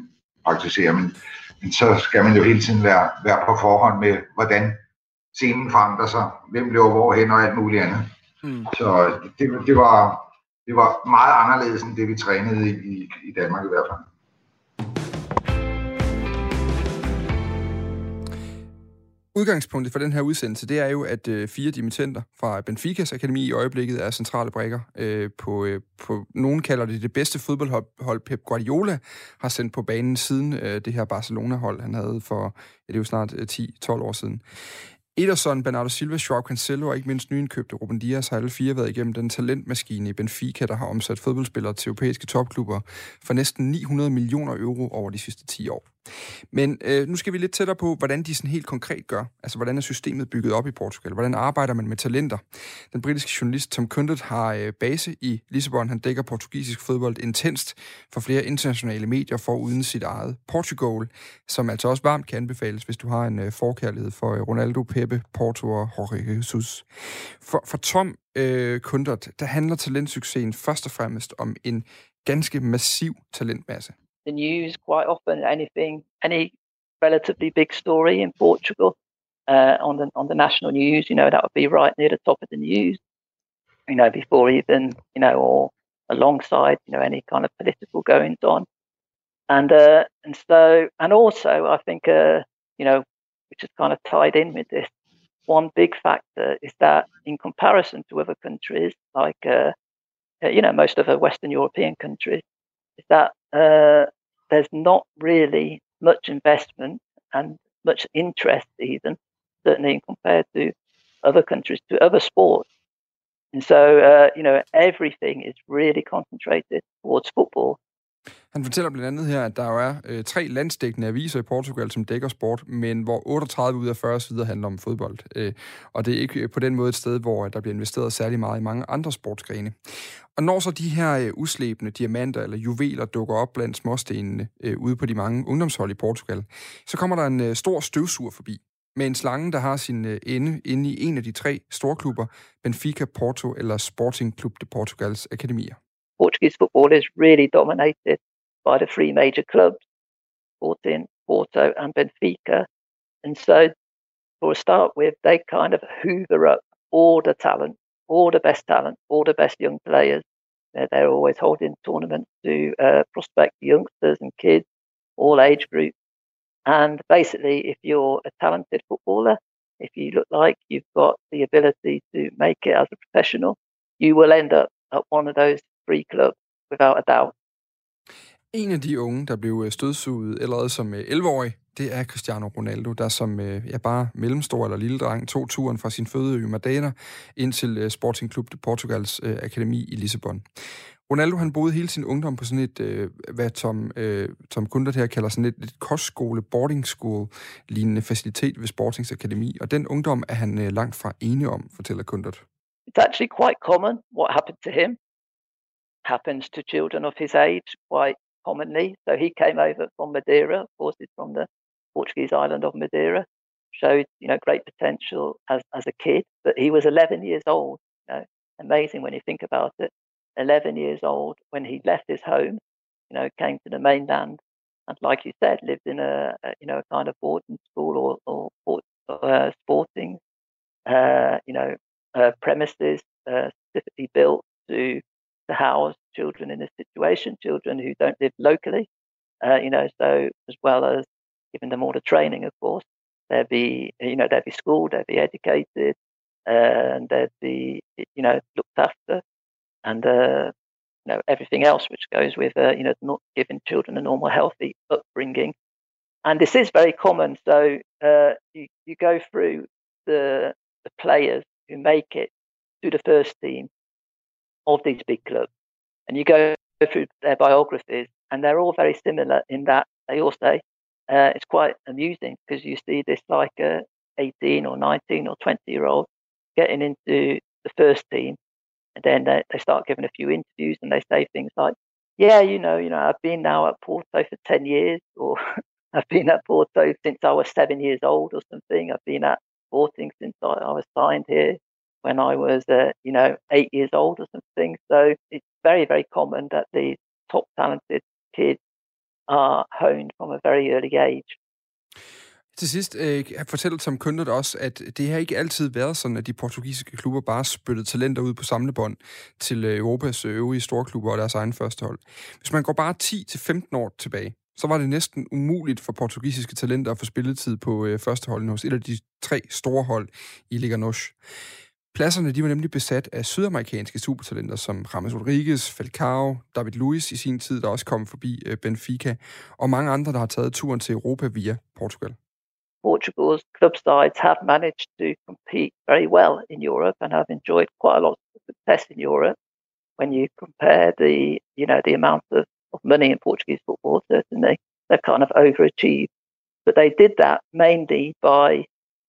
[0.45, 1.15] praktisere, men,
[1.61, 4.73] men så skal man jo hele tiden være, være på forhånd med, hvordan
[5.33, 8.01] scenen forandrer sig, hvem løber hvorhen og alt muligt andet.
[8.43, 8.65] Mm.
[8.77, 10.21] Så det, det, var,
[10.67, 13.99] det var meget anderledes end det, vi trænede i, i Danmark i hvert fald.
[19.37, 23.45] Udgangspunktet for den her udsendelse, det er jo, at øh, fire dimittenter fra Benficas akademi
[23.45, 28.19] i øjeblikket er centrale brækker øh, på, øh, på, nogen kalder det det bedste fodboldhold,
[28.25, 28.97] Pep Guardiola
[29.39, 32.97] har sendt på banen siden øh, det her Barcelona-hold, han havde for, ja, det er
[32.97, 34.41] jo snart øh, 10-12 år siden.
[35.17, 38.89] Ederson, Bernardo Silva, Joao Cancelo og ikke mindst nyindkøbte Ruben Dias har alle fire været
[38.89, 42.79] igennem den talentmaskine i Benfica, der har omsat fodboldspillere til europæiske topklubber
[43.23, 45.94] for næsten 900 millioner euro over de sidste 10 år.
[46.51, 49.25] Men øh, nu skal vi lidt tættere på, hvordan de sådan helt konkret gør.
[49.43, 51.13] Altså, hvordan er systemet bygget op i Portugal?
[51.13, 52.37] Hvordan arbejder man med talenter?
[52.93, 55.89] Den britiske journalist Tom Kundet har øh, base i Lissabon.
[55.89, 57.73] Han dækker portugisisk fodbold intenst
[58.13, 61.07] for flere internationale medier for uden sit eget Portugal,
[61.47, 64.83] som altså også varmt kan anbefales, hvis du har en øh, forkærlighed for øh, Ronaldo,
[64.83, 66.85] Pepe, Porto og Jorge Jesus.
[67.41, 71.83] For, for Tom øh, Kundet, der handler talentsuccesen først og fremmest om en
[72.25, 73.93] ganske massiv talentmasse.
[74.25, 75.43] The news quite often.
[75.43, 76.53] Anything, any
[77.01, 78.97] relatively big story in Portugal
[79.47, 82.19] uh, on the on the national news, you know, that would be right near the
[82.25, 82.97] top of the news.
[83.87, 85.71] You know, before even you know, or
[86.09, 88.65] alongside you know any kind of political goings on,
[89.49, 92.39] and uh, and so and also I think uh,
[92.77, 93.03] you know,
[93.49, 94.87] which is kind of tied in with this.
[95.45, 99.71] One big factor is that in comparison to other countries, like uh,
[100.43, 102.41] uh you know most of the Western European countries,
[102.97, 104.05] is that uh,
[104.51, 107.01] there's not really much investment
[107.33, 109.17] and much interest, even
[109.65, 110.71] certainly compared to
[111.23, 112.69] other countries, to other sports.
[113.53, 117.79] And so, uh, you know, everything is really concentrated towards football.
[118.53, 121.91] Han fortæller blandt andet her, at der jo er øh, tre landsdækkende aviser i Portugal,
[121.91, 125.17] som dækker sport, men hvor 38 ud af 40 sider handler om fodbold.
[125.35, 125.53] Øh,
[125.93, 128.13] og det er ikke øh, på den måde et sted, hvor øh, der bliver investeret
[128.13, 129.73] særlig meget i mange andre sportsgrene.
[130.37, 134.77] Og når så de her øh, uslæbende diamanter eller juveler dukker op blandt småstenene øh,
[134.77, 136.43] ude på de mange ungdomshold i Portugal,
[136.87, 138.61] så kommer der en øh, stor støvsur forbi
[138.95, 142.25] med en slange, der har sin øh, ende inde i en af de tre storklubber,
[142.63, 145.75] Benfica, Porto eller Sporting Club de Portugals akademier.
[146.17, 148.19] Portuguese football is really dominated
[148.63, 149.77] by the three major clubs,
[150.57, 152.65] Sporting, Porto, and Benfica.
[153.23, 153.69] And so,
[154.39, 156.59] for a start with, they kind of hoover up
[156.91, 157.75] all the talent,
[158.07, 160.23] all the best talent, all the best young players.
[160.73, 164.65] They're always holding tournaments to uh, prospect youngsters and kids,
[165.15, 165.97] all age groups.
[166.65, 169.37] And basically, if you're a talented footballer,
[169.79, 173.57] if you look like you've got the ability to make it as a professional,
[173.99, 176.39] you will end up at one of those three clubs
[176.71, 177.33] without a doubt.
[178.53, 182.47] En af de unge, der blev øh, stødsuget allerede som 11-årig, øh, det er Cristiano
[182.57, 186.47] Ronaldo, der som øh, ja, bare mellemstor eller lille dreng tog turen fra sin fødeø
[186.47, 186.91] Madeira
[187.37, 190.43] ind til Sporting Club de Portugals øh, akademi i Lissabon.
[191.11, 194.95] Ronaldo han boede hele sin ungdom på sådan et, øh, hvad Tom, øh, Tom Kundert
[194.95, 197.27] her kalder sådan et, et kostskole, boarding school
[197.69, 201.69] lignende facilitet ved Sportings Akademi, og den ungdom er han øh, langt fra ene om,
[201.75, 202.43] fortæller Kundert.
[202.87, 204.97] It's actually quite common what happened to him
[206.05, 208.15] happens to children of his age quite
[208.45, 208.95] commonly.
[209.07, 211.47] So he came over from Madeira, of from the
[211.93, 213.25] Portuguese island of Madeira,
[213.71, 217.79] showed you know great potential as, as a kid, but he was 11 years old.
[218.07, 218.25] You know,
[218.59, 219.91] amazing when you think about it.
[220.37, 222.59] 11 years old when he left his home,
[223.09, 224.39] you know, came to the mainland,
[224.87, 228.19] and like you said, lived in a, a you know a kind of boarding school
[228.25, 230.17] or, or uh, sporting,
[230.85, 231.75] uh, you know,
[232.15, 235.01] uh, premises uh, specifically built to
[235.49, 238.87] to house children in this situation, children who don't live locally,
[239.45, 241.05] uh, you know, so as well as
[241.53, 242.83] giving them all the training, of course,
[243.29, 245.95] they'd be, you know, they'd be schooled, they'd be educated,
[246.49, 249.21] uh, and they'd be, you know, looked after.
[249.83, 250.51] And uh,
[251.05, 254.29] you know everything else which goes with uh, you know not giving children a normal
[254.29, 255.53] healthy upbringing
[256.23, 259.65] and this is very common so uh, you, you go through
[260.05, 260.53] the
[260.83, 262.29] the players who make it
[262.83, 263.67] to the first team
[264.67, 265.51] of these big clubs
[266.07, 266.55] and you go
[266.91, 270.59] through their biographies and they're all very similar in that they all say
[271.09, 273.81] uh, it's quite amusing because you see this like a
[274.17, 276.05] 18 or 19 or 20 year old
[276.57, 278.35] getting into the first team
[278.95, 281.73] and then they, they start giving a few interviews and they say things like,
[282.17, 285.37] yeah, you know, you know, I've been now at Porto for 10 years or
[285.93, 288.91] I've been at Porto since I was seven years old or something.
[288.91, 291.57] I've been at Sporting since I, I was signed here
[292.05, 294.71] when I was, uh, you know, eight years old or something.
[294.91, 294.99] So
[295.35, 296.99] it's very, very common that these
[297.31, 298.03] top talented
[298.37, 298.61] kids
[299.39, 301.31] are honed from a very early age.
[302.57, 306.27] Til sidst øh, fortæller Tom Kundert også, at det har ikke altid været sådan, at
[306.27, 308.97] de portugisiske klubber bare spyttede talenter ud på samlebånd
[309.39, 311.99] til øh, Europas øvrige store klubber og deres egen førstehold.
[312.39, 316.91] Hvis man går bare 10-15 år tilbage, så var det næsten umuligt for portugisiske talenter
[316.91, 320.07] at få spilletid på øh, førsteholdene hos et af de tre store hold
[320.51, 321.11] i Liga Nosh.
[321.97, 327.17] Pladserne de var nemlig besat af sydamerikanske supertalenter som James Rodriguez, Falcao, David Luiz i
[327.23, 329.11] sin tid, der også kom forbi øh, Benfica,
[329.61, 332.11] og mange andre, der har taget turen til Europa via Portugal.
[332.87, 337.97] Portugal's club sides have managed to compete very well in Europe and have enjoyed quite
[338.01, 339.37] a lot of success in Europe.
[339.99, 341.15] When you compare the,
[341.59, 344.53] you know, the amount of, of money in Portuguese football, certainly
[344.87, 346.13] they've kind of overachieved.
[346.65, 348.47] But they did that mainly by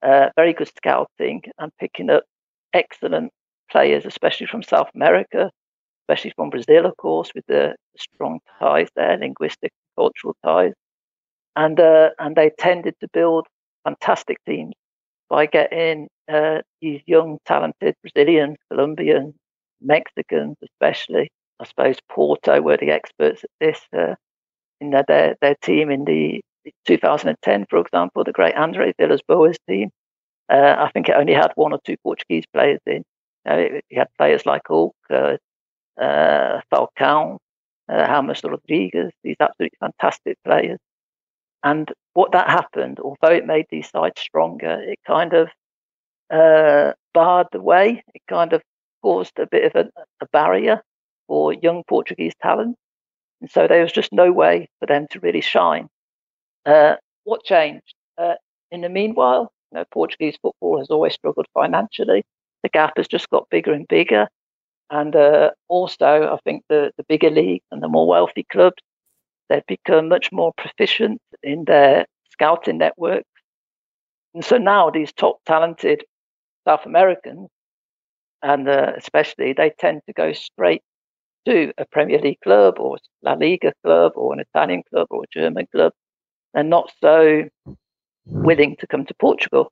[0.09, 2.25] uh, very good scouting and picking up
[2.72, 3.33] excellent
[3.70, 5.50] players, especially from South America,
[6.02, 10.74] especially from Brazil, of course, with the, strong ties there, linguistic, cultural ties.
[11.57, 13.46] And uh, and they tended to build
[13.85, 14.74] fantastic teams
[15.31, 19.35] by getting uh, these young, talented Brazilians, Colombians,
[19.81, 21.31] Mexicans, especially.
[21.59, 23.81] I suppose Porto were the experts at this.
[23.96, 24.14] Uh,
[24.81, 26.42] in their, their, team in the
[26.87, 29.90] 2010, for example, the great Andre Villas-Boas team.
[30.48, 33.04] Uh, I think it only had one or two Portuguese players in.
[33.46, 35.37] You you had players like Hulk, uh,
[36.00, 37.38] uh, Falcao,
[37.88, 40.78] uh, Rodriguez, these absolutely fantastic players.
[41.62, 45.48] And what that happened, although it made these sides stronger, it kind of
[46.30, 48.02] uh, barred the way.
[48.14, 48.62] It kind of
[49.02, 50.82] caused a bit of a, a, barrier
[51.26, 52.76] for young Portuguese talent.
[53.40, 55.88] And so there was just no way for them to really shine.
[56.64, 57.94] Uh, what changed?
[58.18, 58.35] Uh,
[58.70, 62.24] in the meanwhile, you know, Portuguese football has always struggled financially.
[62.62, 64.29] The gap has just got bigger and bigger.
[64.90, 68.83] And uh, also, I think the, the bigger leagues and the more wealthy clubs
[69.48, 73.29] They've become much more proficient in their scouting networks.
[74.35, 76.05] And so now these top talented
[76.66, 77.48] South Americans,
[78.42, 80.83] and uh, especially, they tend to go straight
[81.46, 85.26] to a Premier League club or La Liga club or an Italian club or a
[85.33, 85.92] German club.
[86.52, 87.44] They're not so
[88.26, 89.64] willing to come to Portugal.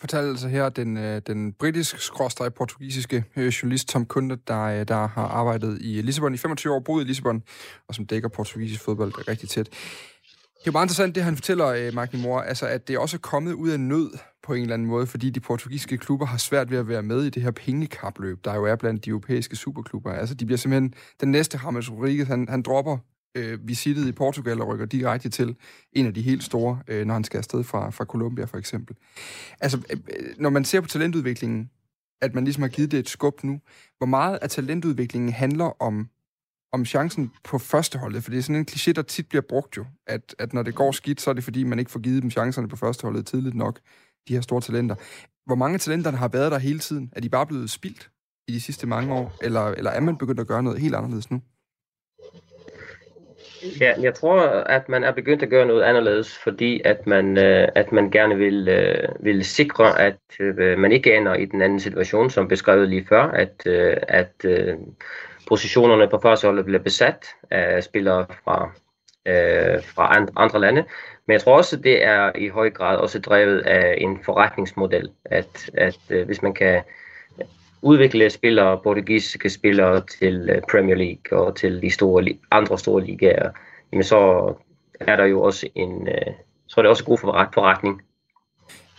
[0.00, 5.26] fortalte altså her den, øh, den britisk-portugisiske øh, journalist Tom Kunde, der, øh, der har
[5.26, 7.42] arbejdet i Lissabon i 25 år, boet i Lissabon,
[7.88, 9.66] og som dækker portugisisk fodbold rigtig tæt.
[9.66, 13.20] Det er jo meget interessant, det han fortæller, Mark Mor, altså at det også er
[13.20, 14.10] kommet ud af nød
[14.42, 17.24] på en eller anden måde, fordi de portugisiske klubber har svært ved at være med
[17.24, 20.12] i det her pengekapløb, der jo er blandt de europæiske superklubber.
[20.12, 22.98] Altså, de bliver simpelthen, den næste James Rodriguez, han, han dropper
[23.34, 25.56] øh, visitet i Portugal og rykker direkte til
[25.92, 28.96] en af de helt store, øh, når han skal afsted fra, fra Colombia for eksempel.
[29.60, 31.70] Altså, øh, øh, når man ser på talentudviklingen,
[32.22, 33.60] at man ligesom har givet det et skub nu,
[33.98, 36.08] hvor meget af talentudviklingen handler om,
[36.72, 38.24] om chancen på førsteholdet?
[38.24, 40.74] For det er sådan en kliché, der tit bliver brugt jo, at, at når det
[40.74, 43.54] går skidt, så er det fordi, man ikke får givet dem chancerne på førsteholdet tidligt
[43.54, 43.80] nok,
[44.28, 44.94] de her store talenter.
[45.46, 47.12] Hvor mange talenter har været der hele tiden?
[47.12, 48.10] Er de bare blevet spildt
[48.48, 49.36] i de sidste mange år?
[49.42, 51.40] Eller, eller er man begyndt at gøre noget helt anderledes nu?
[53.80, 57.68] Ja, jeg tror, at man er begyndt at gøre noget anderledes, fordi at man, øh,
[57.74, 61.80] at man gerne vil, øh, vil sikre, at øh, man ikke ender i den anden
[61.80, 64.74] situation, som beskrevet lige før, at, øh, at øh,
[65.48, 68.70] positionerne på førsteholdet bliver besat af spillere fra,
[69.26, 70.84] øh, fra andre lande.
[71.26, 75.10] Men jeg tror også, at det er i høj grad også drevet af en forretningsmodel,
[75.24, 76.82] at, at øh, hvis man kan
[77.82, 83.50] udvikle spillere, portugisiske spillere til øh, Premier League og til de store, andre store ligaer,
[83.92, 84.54] jamen så
[85.00, 86.34] er der jo også en, øh,
[86.66, 88.02] så er det også god forretning.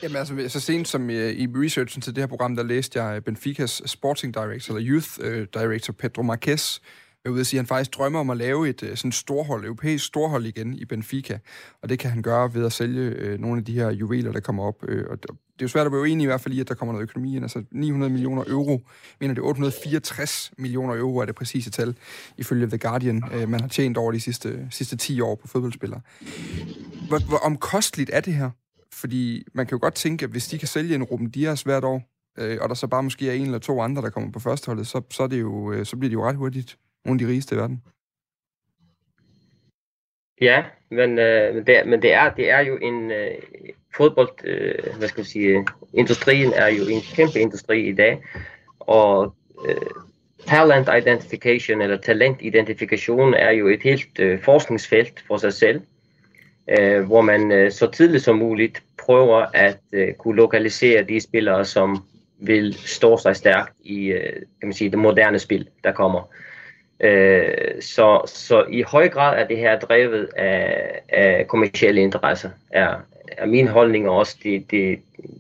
[0.03, 3.23] Jamen altså, så sent som øh, i, researchen til det her program, der læste jeg
[3.23, 5.09] Benficas sporting director, eller youth
[5.53, 6.79] director, Pedro Marquez,
[7.25, 9.65] er ude at sige, at han faktisk drømmer om at lave et øh, sådan storhold,
[9.65, 11.39] europæisk storhold igen i Benfica,
[11.81, 14.39] og det kan han gøre ved at sælge øh, nogle af de her juveler, der
[14.39, 14.83] kommer op.
[14.87, 16.73] Øh, og det er jo svært at være uenig i hvert fald i, at der
[16.73, 17.43] kommer noget økonomi ind.
[17.43, 18.81] Altså 900 millioner euro,
[19.19, 21.95] mener det 864 millioner euro er det præcise tal,
[22.37, 26.01] ifølge The Guardian, øh, man har tjent over de sidste, sidste 10 år på fodboldspillere.
[27.07, 28.49] Hvor, hvor omkosteligt er det her?
[28.93, 31.83] Fordi man kan jo godt tænke, at hvis de kan sælge en Ruben Dias hvert
[31.83, 32.03] år,
[32.37, 34.87] øh, og der så bare måske er en eller to andre, der kommer på førsteholdet,
[34.87, 37.31] så, så, er det jo, øh, så bliver det jo ret hurtigt nogle af de
[37.31, 37.83] rigeste i verden.
[40.41, 43.31] Ja, men, øh, men, det, men det, er, det er jo en øh,
[43.95, 48.21] fodbold, øh, hvad skal man sige, industrien er jo en kæmpe industri i dag,
[48.79, 49.35] og
[49.67, 49.75] øh,
[50.47, 55.81] talent identification eller talentidentifikation er jo et helt øh, forskningsfelt for sig selv,
[56.79, 61.65] øh, hvor man øh, så tidligt som muligt prøver at øh, kunne lokalisere de spillere,
[61.65, 62.03] som
[62.41, 66.19] vil stå sig stærkt i øh, kan man sige, det moderne spil, der kommer.
[66.19, 66.48] Øh,
[67.03, 72.95] Øh, så, så i høj grad er det her drevet af, af kommersielle interesser, er,
[73.37, 74.37] er min holdning også.
[74.43, 74.99] Det, det,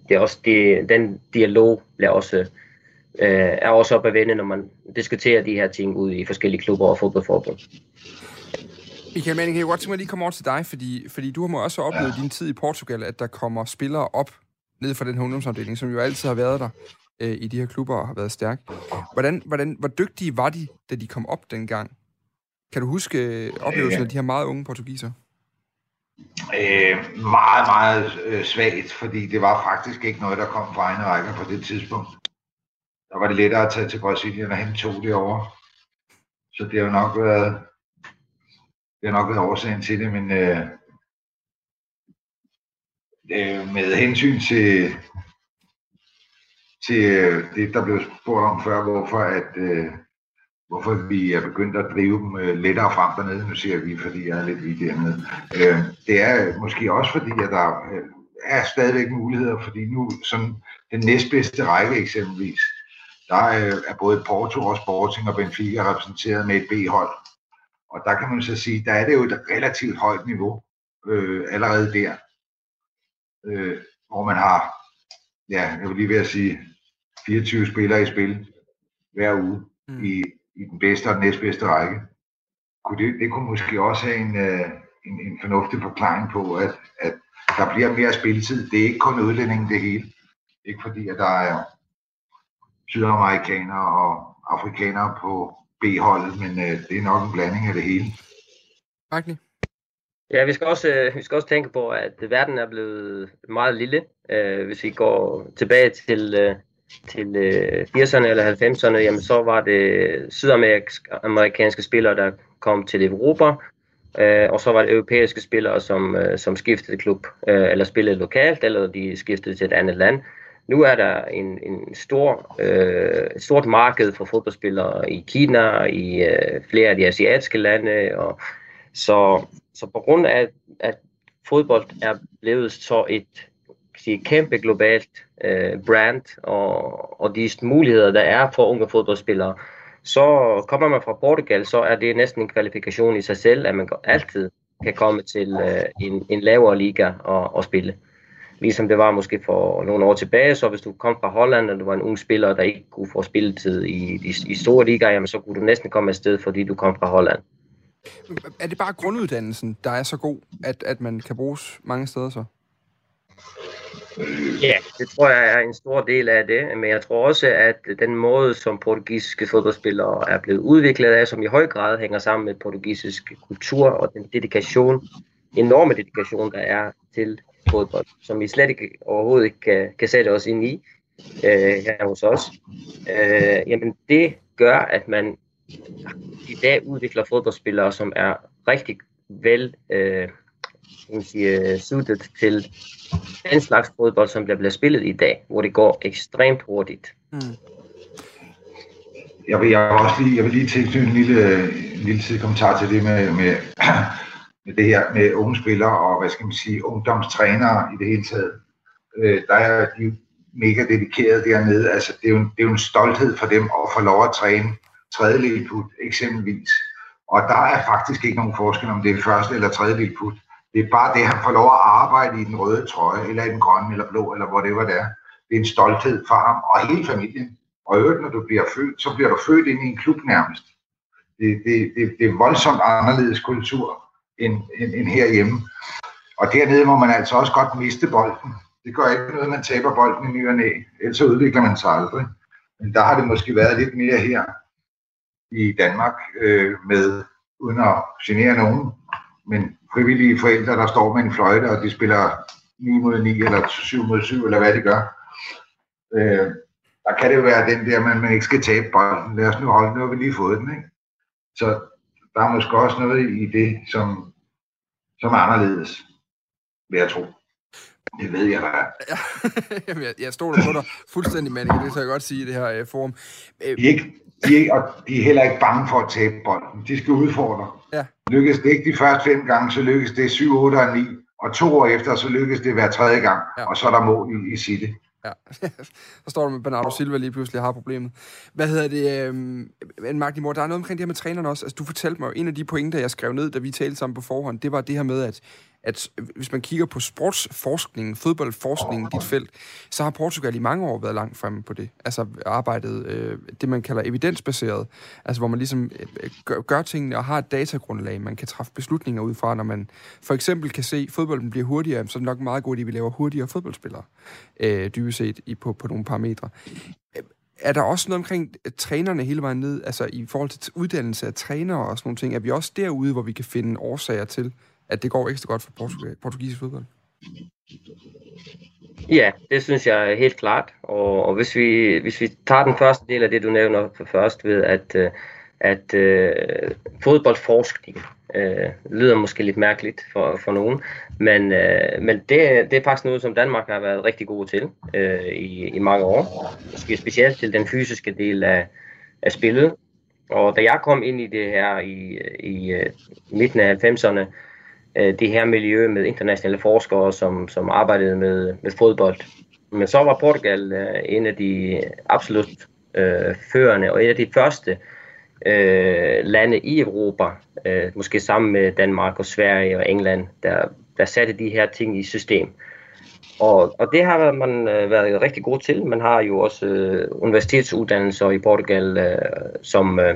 [0.09, 2.37] det er også det, den dialog bliver også,
[3.19, 6.61] øh, er også op at vende, når man diskuterer de her ting ud i forskellige
[6.61, 7.57] klubber og fodboldforbund.
[9.15, 11.47] Michael Manning, jeg godt tænke mig lige komme over til dig, fordi, fordi du har
[11.47, 12.21] må også oplevet ja.
[12.21, 14.31] din tid i Portugal, at der kommer spillere op
[14.81, 16.69] ned fra den her ungdomsafdeling, som jo altid har været der
[17.19, 18.61] øh, i de her klubber og har været stærk.
[19.13, 21.91] Hvordan, hvordan, hvor dygtige var de, da de kom op dengang?
[22.71, 25.11] Kan du huske øh, oplevelsen af de her meget unge portugiser?
[26.59, 31.03] Øh, meget, meget øh, svagt, fordi det var faktisk ikke noget, der kom fra egne
[31.03, 32.09] rækker på det tidspunkt.
[33.09, 35.57] Der var det lettere at tage til Brasilien og tog det over.
[36.53, 37.61] Så det har nok været,
[39.01, 40.59] det har nok været årsagen til det, men øh,
[43.31, 44.95] øh, med hensyn til,
[46.87, 49.85] til øh, det, der blev spurgt om før, hvorfor, at, øh,
[50.67, 53.47] hvorfor vi er begyndt at drive dem øh, lettere frem dernede.
[53.47, 55.25] Nu siger vi, fordi jeg er lidt vidt dernede.
[55.55, 58.03] Øh, det er øh, måske også fordi, at der øh,
[58.45, 60.61] er stadigvæk muligheder, fordi nu som
[60.91, 62.59] den næstbedste række eksempelvis,
[63.29, 67.09] der øh, er både Porto og Sporting og Benfica repræsenteret med et B-hold.
[67.89, 70.61] Og der kan man så sige, der er det jo et relativt højt niveau
[71.07, 72.15] øh, allerede der,
[73.45, 74.78] øh, hvor man har,
[75.49, 76.59] ja, jeg vil lige ved at sige,
[77.25, 78.47] 24 spillere i spil
[79.13, 80.03] hver uge mm.
[80.03, 80.23] i,
[80.55, 82.01] i den bedste og den næstbedste række.
[82.85, 84.69] Kunne det, det kunne måske også have en, øh,
[85.05, 87.13] en, en fornuftig forklaring på, at, at
[87.57, 88.69] der bliver mere spilletid.
[88.69, 90.11] Det er ikke kun udlændingen det hele.
[90.65, 91.63] Ikke fordi, at der er
[92.87, 98.05] sydamerikanere og afrikanere på B-holdet, men øh, det er nok en blanding af det hele.
[99.11, 99.35] Magni?
[100.31, 103.75] Ja, vi skal, også, øh, vi skal også tænke på, at verden er blevet meget
[103.75, 104.01] lille.
[104.29, 106.55] Øh, hvis vi går tilbage til, øh,
[107.07, 113.53] til øh, 80'erne eller 90'erne, jamen, så var det sydamerikanske spillere, der kom til Europa,
[114.19, 118.17] øh, og så var det europæiske spillere, som, øh, som skiftede klub, øh, eller spillede
[118.17, 120.21] lokalt, eller de skiftede til et andet land.
[120.67, 126.23] Nu er der en, en stor, øh, et stort marked for fodboldspillere i Kina, i
[126.23, 128.39] øh, flere af de asiatiske lande, og
[128.99, 130.47] så, så på grund af,
[130.79, 130.95] at
[131.49, 133.49] fodbold er blevet så et
[133.97, 135.09] sige, kæmpe globalt
[135.43, 139.55] øh, brand, og, og de muligheder, der er for unge fodboldspillere,
[140.03, 140.25] så
[140.67, 143.89] kommer man fra Portugal, så er det næsten en kvalifikation i sig selv, at man
[144.03, 144.49] altid
[144.83, 147.95] kan komme til øh, en, en lavere liga og, og spille.
[148.59, 151.79] Ligesom det var måske for nogle år tilbage, så hvis du kom fra Holland, og
[151.79, 155.11] du var en ung spiller, der ikke kunne få spilletid i i, i store ligaer,
[155.11, 157.39] jamen, så kunne du næsten komme afsted, fordi du kom fra Holland.
[158.59, 162.29] Er det bare grunduddannelsen, der er så god, at, at man kan bruges mange steder
[162.29, 162.43] så?
[164.61, 167.75] Ja, det tror jeg er en stor del af det, men jeg tror også, at
[167.99, 172.45] den måde, som portugisiske fodboldspillere er blevet udviklet af, som i høj grad hænger sammen
[172.45, 175.07] med portugisisk kultur og den dedikation,
[175.57, 180.29] enorme dedikation, der er til fodbold, som vi slet ikke overhovedet ikke kan, kan sætte
[180.29, 180.81] os ind i
[181.43, 182.41] øh, her hos os.
[183.09, 185.37] Øh, jamen det gør, at man
[186.49, 188.33] i dag udvikler fodboldspillere, som er
[188.67, 188.97] rigtig
[189.29, 190.27] vel øh,
[191.21, 192.71] sige, suited til
[193.51, 197.13] den slags fodbold, som der bliver spillet i dag, hvor det går ekstremt hurtigt.
[197.31, 197.39] Mm.
[199.47, 202.79] Jeg vil, jeg vil også lige, jeg vil lige tilknytte en lille, en lille kommentar
[202.79, 203.55] til det med, med,
[204.65, 208.23] med det her med unge spillere og, hvad skal man sige, ungdomstrænere i det hele
[208.23, 208.51] taget.
[209.17, 210.17] Øh, der er de
[210.53, 211.91] mega dedikerede dernede.
[211.91, 214.31] Altså, det er, jo, det er jo en stolthed for dem at få lov at
[214.39, 214.69] træne
[215.17, 216.69] tredje put eksempelvis.
[217.27, 220.33] Og der er faktisk ikke nogen forskel, om det er første eller tredje put.
[220.73, 223.49] Det er bare det, han får lov at arbejde i den røde trøje, eller i
[223.49, 225.05] den grønne, eller blå, eller hvor det var der.
[225.49, 227.57] Det er en stolthed for ham og hele familien.
[227.85, 230.63] Og øvrigt, når du bliver født, så bliver du født ind i en klub nærmest.
[231.39, 234.03] Det, det, det, det er voldsomt anderledes kultur
[234.37, 235.61] end, end, end herhjemme.
[236.37, 238.53] Og dernede må man altså også godt miste bolden.
[238.85, 240.69] Det gør ikke noget, man taber bolden i ny og næ.
[241.01, 242.25] Ellers udvikler man sig aldrig.
[242.79, 244.43] Men der har det måske været lidt mere her
[245.51, 247.23] i Danmark øh, med,
[247.59, 248.91] uden at genere nogen,
[249.47, 252.29] men frivillige forældre, der står med en fløjte, og de spiller
[252.79, 255.01] 9 mod 9 eller 7 mod 7, eller hvad de gør.
[256.15, 256.51] Øh,
[257.05, 259.37] der kan det være den der, man, man ikke skal tabe bolden.
[259.37, 260.69] Lad os nu holde, nu har vi lige fået den.
[260.69, 260.89] Ikke?
[261.55, 261.65] Så
[262.33, 264.33] der er måske også noget i det, som,
[265.19, 266.05] som er anderledes,
[266.89, 267.25] vil jeg tro.
[268.19, 269.05] Det ved jeg da.
[269.87, 270.83] Jamen, jeg, jeg stoler på dig
[271.13, 273.13] fuldstændig, Manning, det kan jeg godt sige i det her uh, forum.
[273.59, 274.13] Er ikke,
[274.47, 276.83] de, er, og de er heller ikke bange for at tabe bolden.
[276.87, 277.67] De skal udfordre.
[277.93, 278.05] Ja.
[278.29, 281.05] Lykkes det ikke de første fem gange, så lykkes det 7, 8 og 9.
[281.43, 283.39] Og to år efter, så lykkes det hver tredje gang.
[283.57, 283.69] Ja.
[283.69, 284.85] Og så er der mål i, i City.
[285.25, 285.31] Ja,
[286.23, 288.11] så står du med Bernardo Silva lige pludselig har problemet.
[288.53, 289.27] Hvad hedder det?
[289.27, 289.71] Øhm,
[290.13, 291.65] Magni Mor, der er noget omkring det her med trænerne også.
[291.65, 294.13] Altså, du fortalte mig, en af de pointer, jeg skrev ned, da vi talte sammen
[294.13, 295.39] på forhånd, det var det her med, at
[295.83, 299.49] at hvis man kigger på sportsforskningen, fodboldforskningen, dit felt,
[299.89, 301.89] så har Portugal i mange år været langt fremme på det.
[302.05, 304.87] Altså arbejdet, øh, det man kalder evidensbaseret,
[305.25, 308.71] altså hvor man ligesom øh, gør, gør tingene og har et datagrundlag, man kan træffe
[308.75, 309.89] beslutninger ud fra, når man
[310.21, 312.87] for eksempel kan se, at fodbolden bliver hurtigere, så er det nok meget godt, at
[312.87, 314.03] vi laver hurtigere fodboldspillere,
[314.59, 316.49] øh, dybest set i, på, på nogle parametre.
[317.61, 321.33] Er der også noget omkring trænerne hele vejen ned, altså i forhold til uddannelse af
[321.33, 322.35] trænere og sådan nogle ting?
[322.35, 324.53] Er vi også derude, hvor vi kan finde årsager til,
[324.89, 326.83] at det går ekstra godt for Portugal, portugisisk fodbold?
[329.09, 330.73] Ja, det synes jeg er helt klart.
[330.83, 334.45] Og, og hvis, vi, hvis vi tager den første del af det, du nævner først
[334.45, 335.11] ved, at, øh,
[335.59, 336.71] at uh,
[337.03, 337.97] fodboldforskning
[338.35, 340.81] uh, lyder måske lidt mærkeligt for, for nogen,
[341.19, 344.63] men, uh, men det, det er faktisk noget, som Danmark har været rigtig god til
[344.63, 346.53] uh, i, i mange år.
[346.71, 348.67] Måske specielt til den fysiske del af,
[349.21, 349.73] af spillet.
[350.29, 352.73] Og da jeg kom ind i det her i, i,
[353.29, 354.25] i midten af 90'erne,
[354.95, 359.17] øh, det her miljø med internationale forskere, som, som arbejdede med, med fodbold.
[359.71, 364.27] Men så var Portugal øh, en af de absolut øh, førende og en af de
[364.33, 364.77] første
[365.45, 367.29] øh, lande i Europa,
[367.65, 370.65] øh, måske sammen med Danmark og Sverige og England, der,
[370.97, 372.49] der satte de her ting i system.
[373.39, 375.85] Og, og det har man øh, været rigtig god til.
[375.85, 379.17] Man har jo også øh, universitetsuddannelser i Portugal øh,
[379.61, 380.15] som øh,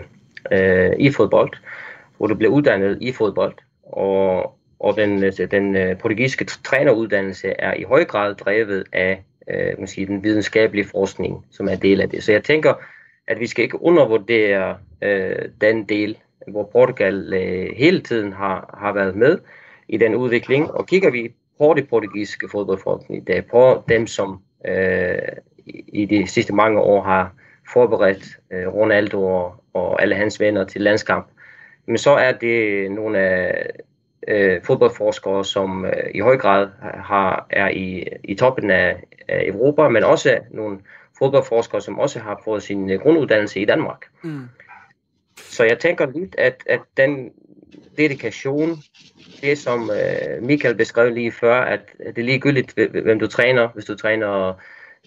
[0.51, 1.51] øh, i fodbold,
[2.17, 3.53] hvor du bliver uddannet i fodbold.
[3.83, 9.79] Og, og den, øh, den øh, portugisiske træneruddannelse er i høj grad drevet af øh,
[9.79, 12.23] man siger, den videnskabelige forskning, som er del af det.
[12.23, 12.73] Så jeg tænker,
[13.27, 16.17] at vi skal ikke undervurdere øh, den del,
[16.47, 19.39] hvor Portugal øh, hele tiden har, har været med
[19.87, 20.71] i den udvikling.
[20.71, 25.17] Og kigger vi på det portugisiske fodboldforskning, det er på dem, som øh,
[25.87, 27.33] i de sidste mange år har
[27.73, 31.27] forberedt øh, Ronaldo og, og alle hans venner til landskamp,
[31.85, 33.69] men så er det nogle af
[34.27, 39.87] øh, fodboldforskere, som øh, i høj grad har, er i, i toppen af, af Europa,
[39.87, 40.79] men også nogle
[41.17, 44.05] fodboldforskere, som også har fået sin øh, grunduddannelse i Danmark.
[44.21, 44.49] Mm.
[45.37, 47.31] Så jeg tænker lidt, at, at den
[47.97, 48.77] dedikation,
[49.41, 53.69] det som øh, Michael beskrev lige før, at, at det er ligegyldigt, hvem du træner,
[53.73, 54.53] hvis du træner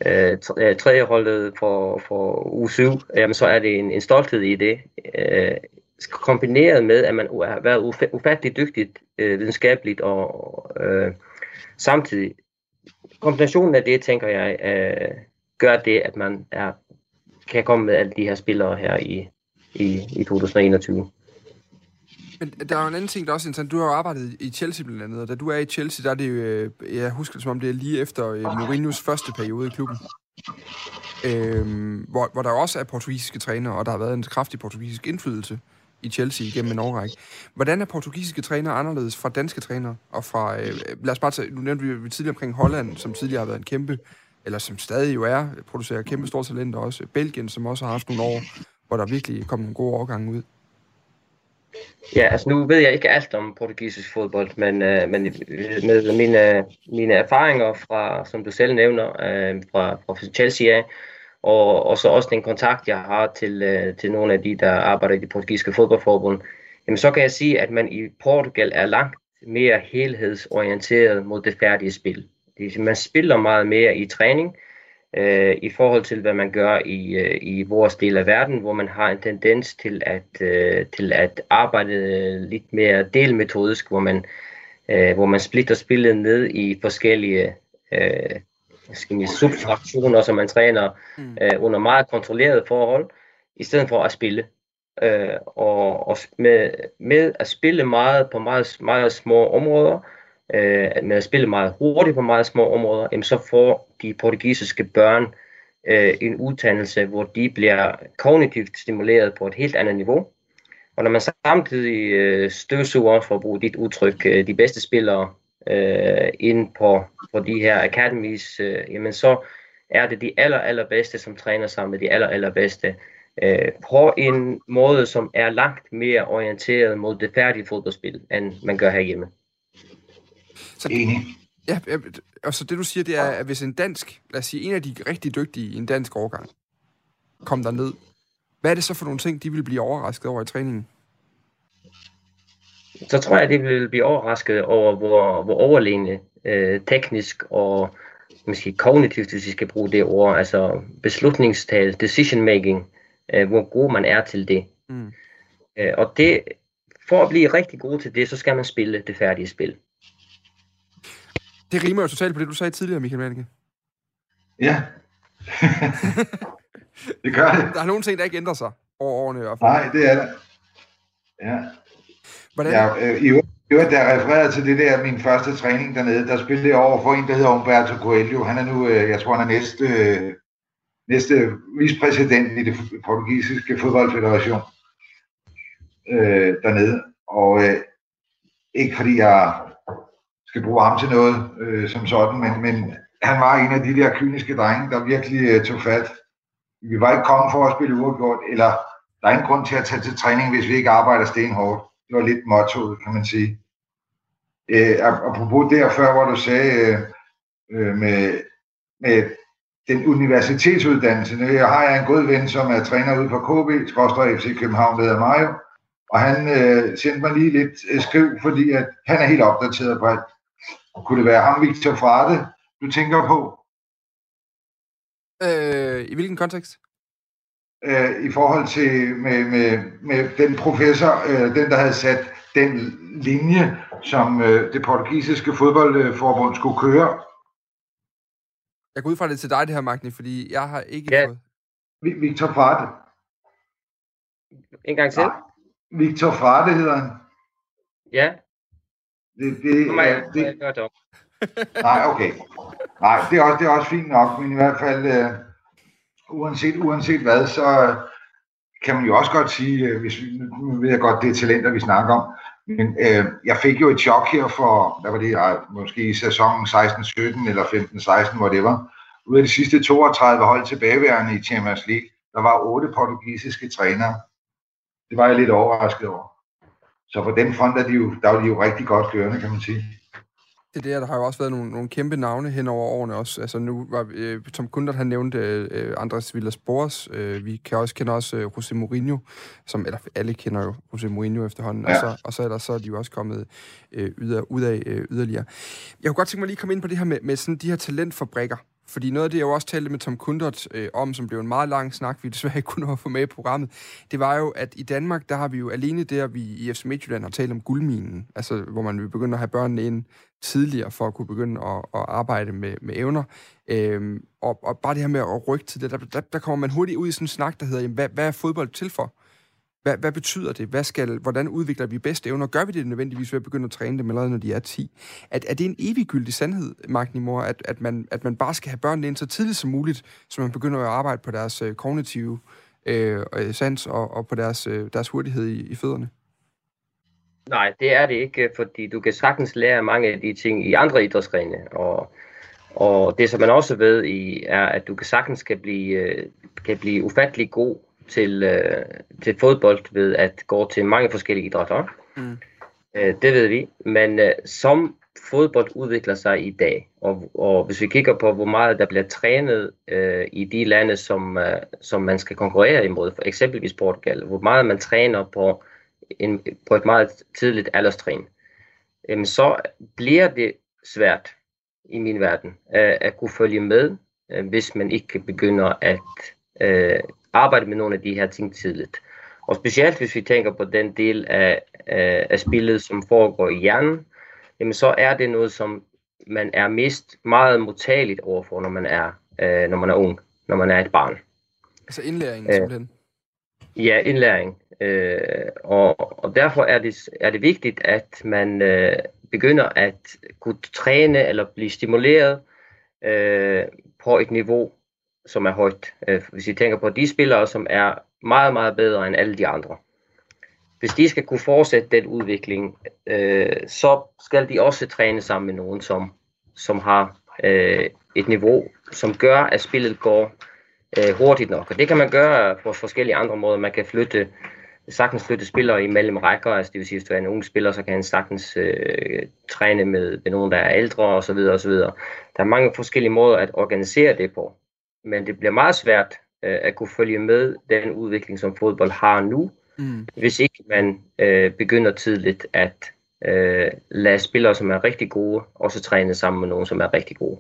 [0.07, 4.41] øh, øh tredje holdet for, for u 7, jamen så er det en, en stolthed
[4.41, 4.79] i det.
[5.19, 5.57] Øh,
[6.11, 11.13] kombineret med, at man har været ufattelig dygtigt øh, videnskabeligt, og øh,
[11.77, 12.35] samtidig
[13.21, 15.15] kombinationen af det, tænker jeg, øh,
[15.59, 16.73] gør det, at man er,
[17.49, 19.29] kan komme med alle de her spillere her i,
[19.75, 21.11] i, i 2021.
[22.41, 23.71] Men der er jo en anden ting, der er også interessant.
[23.71, 26.11] Du har jo arbejdet i Chelsea blandt andet, og da du er i Chelsea, der
[26.11, 29.05] er det jo, øh, jeg husker det som om det er lige efter øh, Mourinho's
[29.05, 29.97] første periode i klubben.
[31.25, 35.07] Øhm, hvor, hvor der også er portugisiske trænere, og der har været en kraftig portugisisk
[35.07, 35.59] indflydelse
[36.07, 37.17] i Chelsea igennem en årrække.
[37.55, 39.97] Hvordan er portugisiske trænere anderledes fra danske trænere?
[40.11, 40.73] Og fra, øh,
[41.05, 43.65] lad os bare tage, nu nævnte vi tidligere omkring Holland, som tidligere har været en
[43.65, 43.99] kæmpe,
[44.45, 47.07] eller som stadig jo er, producerer kæmpe store talenter også.
[47.13, 48.41] Belgien, som også har haft nogle år,
[48.89, 50.43] hvor der virkelig kom nogle gode overgange ud.
[52.17, 55.23] Ja, altså nu ved jeg ikke alt om portugisisk fodbold, men, øh, men
[55.87, 60.83] med mine, mine erfaringer fra, som du selv nævner, øh, fra, fra Chelsea
[61.47, 64.71] og, og så også den kontakt, jeg har til, øh, til nogle af de, der
[64.73, 66.41] arbejder i det portugisiske fodboldforbund,
[66.87, 71.57] jamen så kan jeg sige, at man i Portugal er langt mere helhedsorienteret mod det
[71.61, 72.27] færdige spil.
[72.59, 74.57] Det, man spiller meget mere i træning,
[75.17, 78.73] øh, i forhold til, hvad man gør i, øh, i vores del af verden, hvor
[78.73, 84.25] man har en tendens til at, øh, til at arbejde lidt mere delmetodisk, hvor man,
[84.89, 87.55] øh, hvor man splitter spillet ned i forskellige
[87.93, 88.41] øh,
[88.93, 91.39] skal man, subtraktioner, som man træner mm.
[91.43, 93.11] øh, under meget kontrollerede forhold,
[93.57, 94.47] i stedet for at spille.
[95.03, 100.01] øh, og, og med, med at spille meget på meget, meget små områder,
[100.55, 104.85] øh, med at spille meget hurtigt på meget små områder, jamen så får de portugisiske
[104.85, 105.35] børn
[105.89, 110.27] øh, en uddannelse, hvor de bliver kognitivt stimuleret på et helt andet niveau.
[110.97, 115.35] Og når man samtidig øh, støvsuger, for at bruge dit udtryk, øh, de bedste spillere
[115.71, 119.45] øh, ind på, på de her academies, øh, jamen så
[119.91, 122.95] er det de aller, allerbedste, som træner sammen med de aller, allerbedste
[123.43, 128.79] øh, på en måde, som er langt mere orienteret mod det færdige fodboldspil, end man
[128.79, 129.27] gør herhjemme.
[130.79, 131.17] Så, Enig.
[131.69, 131.79] Ja,
[132.45, 134.75] og så det du siger, det er, at hvis en dansk, lad os sige, en
[134.75, 136.51] af de rigtig dygtige i en dansk årgang,
[137.45, 137.93] kom der ned,
[138.61, 140.87] hvad er det så for nogle ting, de vil blive overrasket over i træningen?
[143.09, 147.97] Så tror jeg, at de vil blive overrasket over, hvor, hvor overlegne øh, teknisk og
[148.47, 152.91] måske kognitivt, hvis vi skal bruge det ord, altså beslutningstal, decision making,
[153.35, 154.67] øh, hvor god man er til det.
[154.89, 155.13] Mm.
[155.79, 156.43] Øh, og det,
[157.09, 159.77] for at blive rigtig god til det, så skal man spille det færdige spil.
[161.73, 163.47] Det rimer jo totalt på det, du sagde tidligere, Michael Manneke.
[164.61, 164.83] Ja.
[167.25, 167.75] det gør det.
[167.75, 169.41] Der er nogle ting, der ikke ændrer sig over årene.
[169.41, 169.71] I hvert fald.
[169.71, 170.35] Nej, det er det.
[171.43, 171.59] Ja.
[172.57, 172.73] Hvordan?
[172.73, 173.29] Ja, øh, i
[173.71, 177.03] øvrigt, der jeg refererede til det der, min første træning dernede, der spillede jeg over
[177.03, 178.45] for en, der hedder Umberto Coelho.
[178.45, 180.35] Han er nu, øh, jeg tror, han er næste, øh,
[181.09, 184.61] næste vicepræsident i det portugisiske fodboldfederation
[186.13, 187.03] øh, dernede.
[187.29, 187.77] Og øh,
[188.75, 189.55] ikke fordi jeg
[190.47, 193.97] skal bruge ham til noget øh, som sådan, men, men han var en af de
[193.97, 196.13] der kyniske drenge, der virkelig øh, tog fat.
[196.83, 198.71] Vi var ikke kommet for at spille uafgjort, eller
[199.21, 201.96] der er ingen grund til at tage til træning, hvis vi ikke arbejder stenhårdt.
[202.09, 203.59] Det var lidt mottoet, kan man sige.
[204.69, 206.99] Øh, apropos der før, hvor du sagde øh,
[207.71, 208.41] øh med,
[209.01, 209.31] med
[209.89, 211.37] den universitetsuddannelse.
[211.37, 214.99] Jeg har jeg en god ven, som er træner ude på KB, Skråstrej FC København,
[214.99, 215.49] der hedder Mario.
[216.11, 219.99] Og han øh, sendte mig lige lidt øh, skriv, fordi at han er helt opdateret
[219.99, 220.21] på alt.
[221.07, 222.47] Kunne det være ham, Victor Frate,
[222.81, 223.59] du tænker på?
[225.43, 226.73] Øh, I hvilken kontekst?
[227.85, 232.99] Øh, I forhold til med, med, med den professor, øh, den der havde sat den
[233.23, 237.23] linje, som øh, det portugisiske fodboldforbund skulle køre.
[238.95, 241.27] Jeg går ud fra det til dig, det her, Magni, fordi jeg har ikke ja.
[241.27, 241.39] fået...
[242.03, 242.89] Victor Frade.
[244.85, 245.23] En gang til.
[245.23, 245.37] Nej.
[245.91, 247.11] Victor Frade hedder han.
[248.13, 248.35] Ja.
[249.39, 250.89] Det, det, Kom, jeg, det, jeg det
[251.83, 252.33] Nej, okay.
[253.01, 255.46] Nej, det er, også, det er også fint nok, men i hvert fald, uh,
[256.31, 257.97] uanset, uanset hvad, så
[258.85, 261.35] kan man jo også godt sige, øh, hvis vi, nu ved jeg godt, det er
[261.35, 262.33] talenter, vi snakker om,
[262.67, 266.67] men øh, jeg fik jo et chok her for, hvad var det, måske i sæsonen
[266.67, 268.93] 16-17 eller 15-16, hvor det var.
[269.27, 274.15] Ud af de sidste 32 hold tilbageværende i Champions League, der var otte portugisiske trænere.
[275.11, 276.33] Det var jeg lidt overrasket over.
[277.09, 279.51] Så på den front er de jo, der er de jo rigtig godt kørende, kan
[279.51, 279.85] man sige.
[280.77, 283.41] Det der, der har jo også været nogle, nogle kæmpe navne hen over årene også.
[283.41, 287.15] Altså nu var, øh, Tom Kundert, han nævnte øh, Andres Villas-Boas.
[287.17, 289.19] Øh, vi kan også kende også øh, José Mourinho,
[289.67, 291.85] som, eller alle kender jo José Mourinho efterhånden.
[291.89, 291.95] Ja.
[291.95, 293.47] Og, så, og så, er der, så er de jo også kommet
[293.93, 295.45] øh, ud, af, ud af øh, yderligere.
[296.03, 297.57] Jeg kunne godt tænke mig lige at komme ind på det her med, med sådan
[297.57, 298.57] de her talentfabrikker.
[298.89, 301.41] Fordi noget af det, jeg jo også talte med Tom Kundert øh, om, som blev
[301.41, 303.71] en meget lang snak, vi desværre ikke kunne få med i programmet,
[304.11, 306.85] det var jo, at i Danmark, der har vi jo alene der, vi i FC
[306.85, 310.05] Midtjylland har talt om guldminen, altså hvor man vil begynde at have børnene ind
[310.43, 313.23] tidligere for at kunne begynde at, at arbejde med, med evner.
[313.69, 316.61] Øhm, og, og bare det her med at rykke til det, der, der, der kommer
[316.67, 318.91] man hurtigt ud i sådan en snak, der hedder, jamen, hvad, hvad er fodbold til
[318.91, 319.15] for?
[319.87, 320.69] Hvad, hvad betyder det?
[320.69, 322.47] Hvad skal, hvordan udvikler vi bedste evner?
[322.47, 324.91] Gør vi det nødvendigvis ved at begynde at træne dem allerede, når de er 10?
[325.31, 328.79] At, er det en eviggyldig sandhed, Magnimor, at, at, man, at man bare skal have
[328.79, 332.39] børnene ind så tidligt som muligt, så man begynder at arbejde på deres øh, kognitive
[332.87, 336.09] øh, øh, sans og, og på deres, øh, deres hurtighed i, i fødderne?
[337.49, 340.73] Nej, det er det ikke, fordi du kan sagtens lære mange af de ting i
[340.73, 342.13] andre idrætsgrene, og,
[342.75, 346.27] og det som man også ved i, er, at du kan sagtens kan blive, øh,
[346.65, 348.85] kan blive ufattelig god til, øh,
[349.23, 351.85] til fodbold ved at gå til mange forskellige idrætter.
[352.17, 352.39] Mm.
[352.95, 353.69] Øh, det ved vi.
[353.85, 354.97] Men øh, som
[355.31, 359.09] fodbold udvikler sig i dag, og, og hvis vi kigger på, hvor meget der bliver
[359.09, 364.25] trænet øh, i de lande, som, øh, som man skal konkurrere imod, for eksempelvis Portugal,
[364.25, 365.65] hvor meget man træner på,
[366.19, 368.27] en, på et meget tidligt alderstrin,
[369.09, 369.57] øh, så
[369.97, 370.53] bliver det
[370.95, 371.31] svært
[371.85, 373.97] i min verden øh, at kunne følge med,
[374.33, 375.99] øh, hvis man ikke begynder at
[376.61, 377.01] øh,
[377.37, 378.97] arbejde med nogle af de her ting tidligt.
[379.49, 383.59] Og specielt hvis vi tænker på den del af, af, af spillet, som foregår i
[383.59, 384.07] hjernen,
[384.61, 385.83] jamen så er det noget, som
[386.27, 390.57] man er mest meget modtageligt overfor, når man er, øh, når man er ung, når
[390.57, 391.19] man er et barn.
[391.87, 392.91] Altså indlæring, øh, simpelthen?
[393.77, 394.63] Ja, indlæring.
[394.81, 395.19] Øh,
[395.65, 398.97] og, og derfor er det, er det vigtigt, at man øh,
[399.31, 402.41] begynder at kunne træne eller blive stimuleret
[403.05, 403.65] øh,
[404.05, 404.73] på et niveau,
[405.27, 405.93] som er højt.
[406.09, 409.47] Øh, hvis I tænker på de spillere, som er meget, meget bedre end alle de
[409.47, 409.77] andre.
[410.81, 415.55] Hvis de skal kunne fortsætte den udvikling, øh, så skal de også træne sammen med
[415.55, 416.13] nogen, som,
[416.57, 420.33] som har øh, et niveau, som gør, at spillet går
[420.99, 421.71] øh, hurtigt nok.
[421.71, 423.57] Og det kan man gøre på forskellige andre måder.
[423.57, 424.29] Man kan flytte
[424.89, 427.73] sagtens flytte spillere imellem rækker, altså det vil sige, hvis du er en ung spiller,
[427.73, 431.39] så kan han sagtens øh, træne med, med nogen, der er ældre osv.
[431.39, 431.71] osv.
[431.71, 431.93] Der
[432.37, 434.57] er mange forskellige måder at organisere det på,
[435.07, 439.21] men det bliver meget svært øh, at kunne følge med den udvikling, som fodbold har
[439.21, 440.07] nu, mm.
[440.17, 442.85] hvis ikke man øh, begynder tidligt at
[443.25, 447.17] øh, lade spillere, som er rigtig gode, også træne sammen med nogen, som er rigtig
[447.17, 447.39] gode.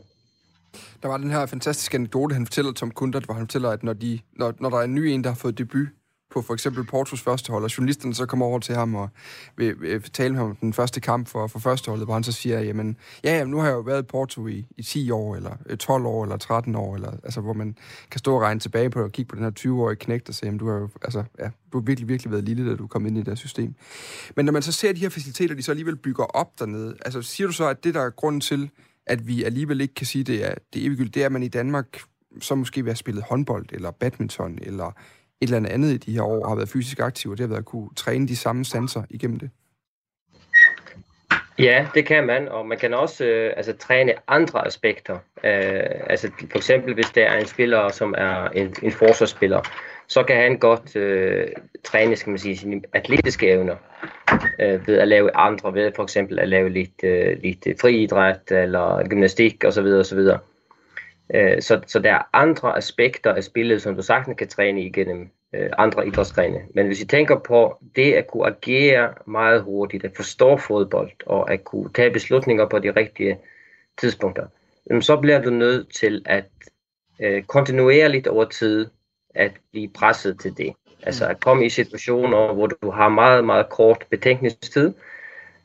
[1.02, 3.92] Der var den her fantastiske anekdote, han fortæller Tom Kundert, hvor han fortæller, at når,
[3.92, 5.88] de, når, når der er en ny en, der har fået debut,
[6.37, 9.09] på for eksempel Portos førstehold, og journalisterne så kommer over til ham og
[9.57, 12.32] vil, vil tale med ham om den første kamp for, for førsteholdet, hvor han så
[12.32, 15.37] siger, jamen, ja, jamen, nu har jeg jo været i Porto i, i 10 år,
[15.37, 17.76] eller øh, 12 år, eller 13 år, eller, altså, hvor man
[18.11, 20.47] kan stå og regne tilbage på og kigge på den her 20-årige knægt og sige,
[20.47, 23.07] jamen, du har jo, altså, ja, du har virkelig, virkelig været lille, da du kom
[23.07, 23.74] ind i det her system.
[24.37, 27.22] Men når man så ser de her faciliteter, de så alligevel bygger op dernede, altså,
[27.22, 28.70] siger du så, at det, der er grunden til,
[29.07, 31.49] at vi alligevel ikke kan sige, det er det evigt det er, at man i
[31.49, 31.99] Danmark
[32.41, 34.93] så måske vil have spillet håndbold, eller badminton, eller
[35.43, 37.64] eller andet i de her år, har været fysisk aktiv, og det har været at
[37.64, 39.51] kunne træne de samme sanser igennem det?
[41.59, 45.14] Ja, det kan man, og man kan også øh, altså, træne andre aspekter.
[45.45, 49.61] Øh, altså for eksempel, hvis der er en spiller, som er en, en forsvarsspiller,
[50.07, 51.47] så kan han godt øh,
[51.84, 53.76] træne skal man sige, sine atletiske evner
[54.61, 59.09] øh, ved at lave andre, ved for eksempel at lave lidt, øh, lidt friidræt eller
[59.09, 59.87] gymnastik osv.
[59.87, 60.18] osv.
[61.34, 65.30] Øh, så, så der er andre aspekter af spillet, som du sagtens kan træne igennem
[65.54, 66.60] øh, andre idrætsgrene.
[66.74, 71.52] Men hvis I tænker på det at kunne agere meget hurtigt, at forstå fodbold og
[71.52, 73.38] at kunne tage beslutninger på de rigtige
[73.98, 74.46] tidspunkter,
[75.00, 76.44] så bliver du nødt til at
[77.20, 78.86] øh, kontinuerligt over tid
[79.34, 80.72] at blive presset til det.
[81.02, 84.92] Altså at komme i situationer, hvor du har meget, meget kort betænkningstid,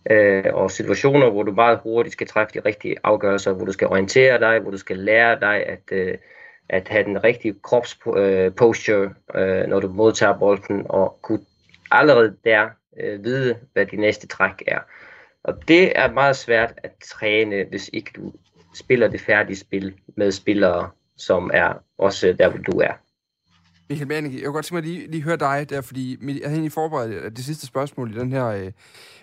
[0.10, 3.88] øh, og situationer, hvor du meget hurtigt skal træffe de rigtige afgørelser, hvor du skal
[3.88, 6.18] orientere dig, hvor du skal lære dig at, øh,
[6.70, 11.46] at have den rigtige kropsposture, øh, øh, når du modtager bolden, og kunne
[11.92, 14.80] allerede der øh, vide, hvad de næste træk er.
[15.44, 18.34] Og det er meget svært at træne, hvis ikke du
[18.76, 22.94] spiller det færdige spil med spillere, som er også der, hvor du er.
[23.92, 26.54] Michael Bernicke, jeg kunne godt tænke mig lige, lige høre dig der, fordi jeg havde
[26.54, 28.72] egentlig forberedt øh, det sidste spørgsmål i den her øh,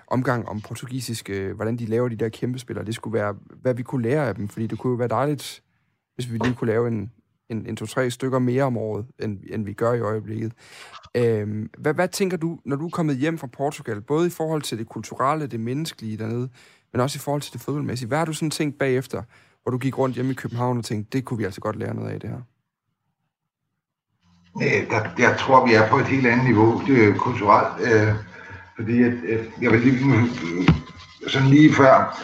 [0.06, 2.84] omgang om portugisisk, øh, hvordan de laver de der kæmpe spillere.
[2.84, 5.62] Det skulle være, hvad vi kunne lære af dem, fordi det kunne jo være dejligt,
[6.14, 7.12] hvis vi lige kunne lave en,
[7.50, 10.52] en, en to-tre stykker mere om året, end, end vi gør i øjeblikket.
[11.14, 14.62] Øh, hvad, hvad tænker du, når du er kommet hjem fra Portugal, både i forhold
[14.62, 16.48] til det kulturelle, det menneskelige dernede,
[16.92, 18.08] men også i forhold til det fodboldmæssige?
[18.08, 19.22] Hvad har du sådan tænkt bagefter,
[19.62, 21.94] hvor du gik rundt hjemme i København og tænkte, det kunne vi altså godt lære
[21.94, 22.40] noget af det her?
[24.90, 27.80] Der, jeg tror, vi er på et helt andet niveau det er kulturelt.
[27.80, 28.14] Øh,
[28.76, 30.68] fordi at, øh, jeg vil lige, øh,
[31.26, 32.18] sådan lige før,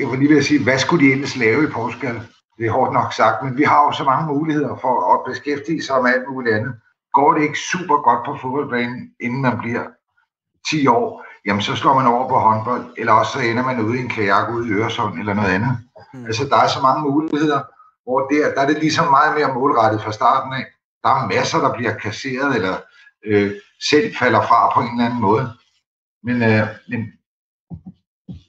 [0.00, 2.22] jeg vil lige ved at sige, hvad skulle de ellers lave i Portugal?
[2.58, 5.82] Det er hårdt nok sagt, men vi har jo så mange muligheder for at beskæftige
[5.82, 6.74] sig med alt muligt andet.
[7.12, 9.84] Går det ikke super godt på fodboldbanen, inden man bliver
[10.70, 13.98] 10 år, jamen så slår man over på håndbold, eller også så ender man ude
[13.98, 15.78] i en kajak ude i Øresund eller noget andet.
[16.14, 16.26] Mm.
[16.26, 17.60] Altså der er så mange muligheder,
[18.04, 20.64] hvor der, der er det ligesom meget mere målrettet fra starten af.
[21.04, 22.76] Der er masser, der bliver kasseret, eller
[23.24, 23.52] øh,
[23.90, 25.52] selv falder fra på en eller anden måde.
[26.22, 27.00] Men, øh, men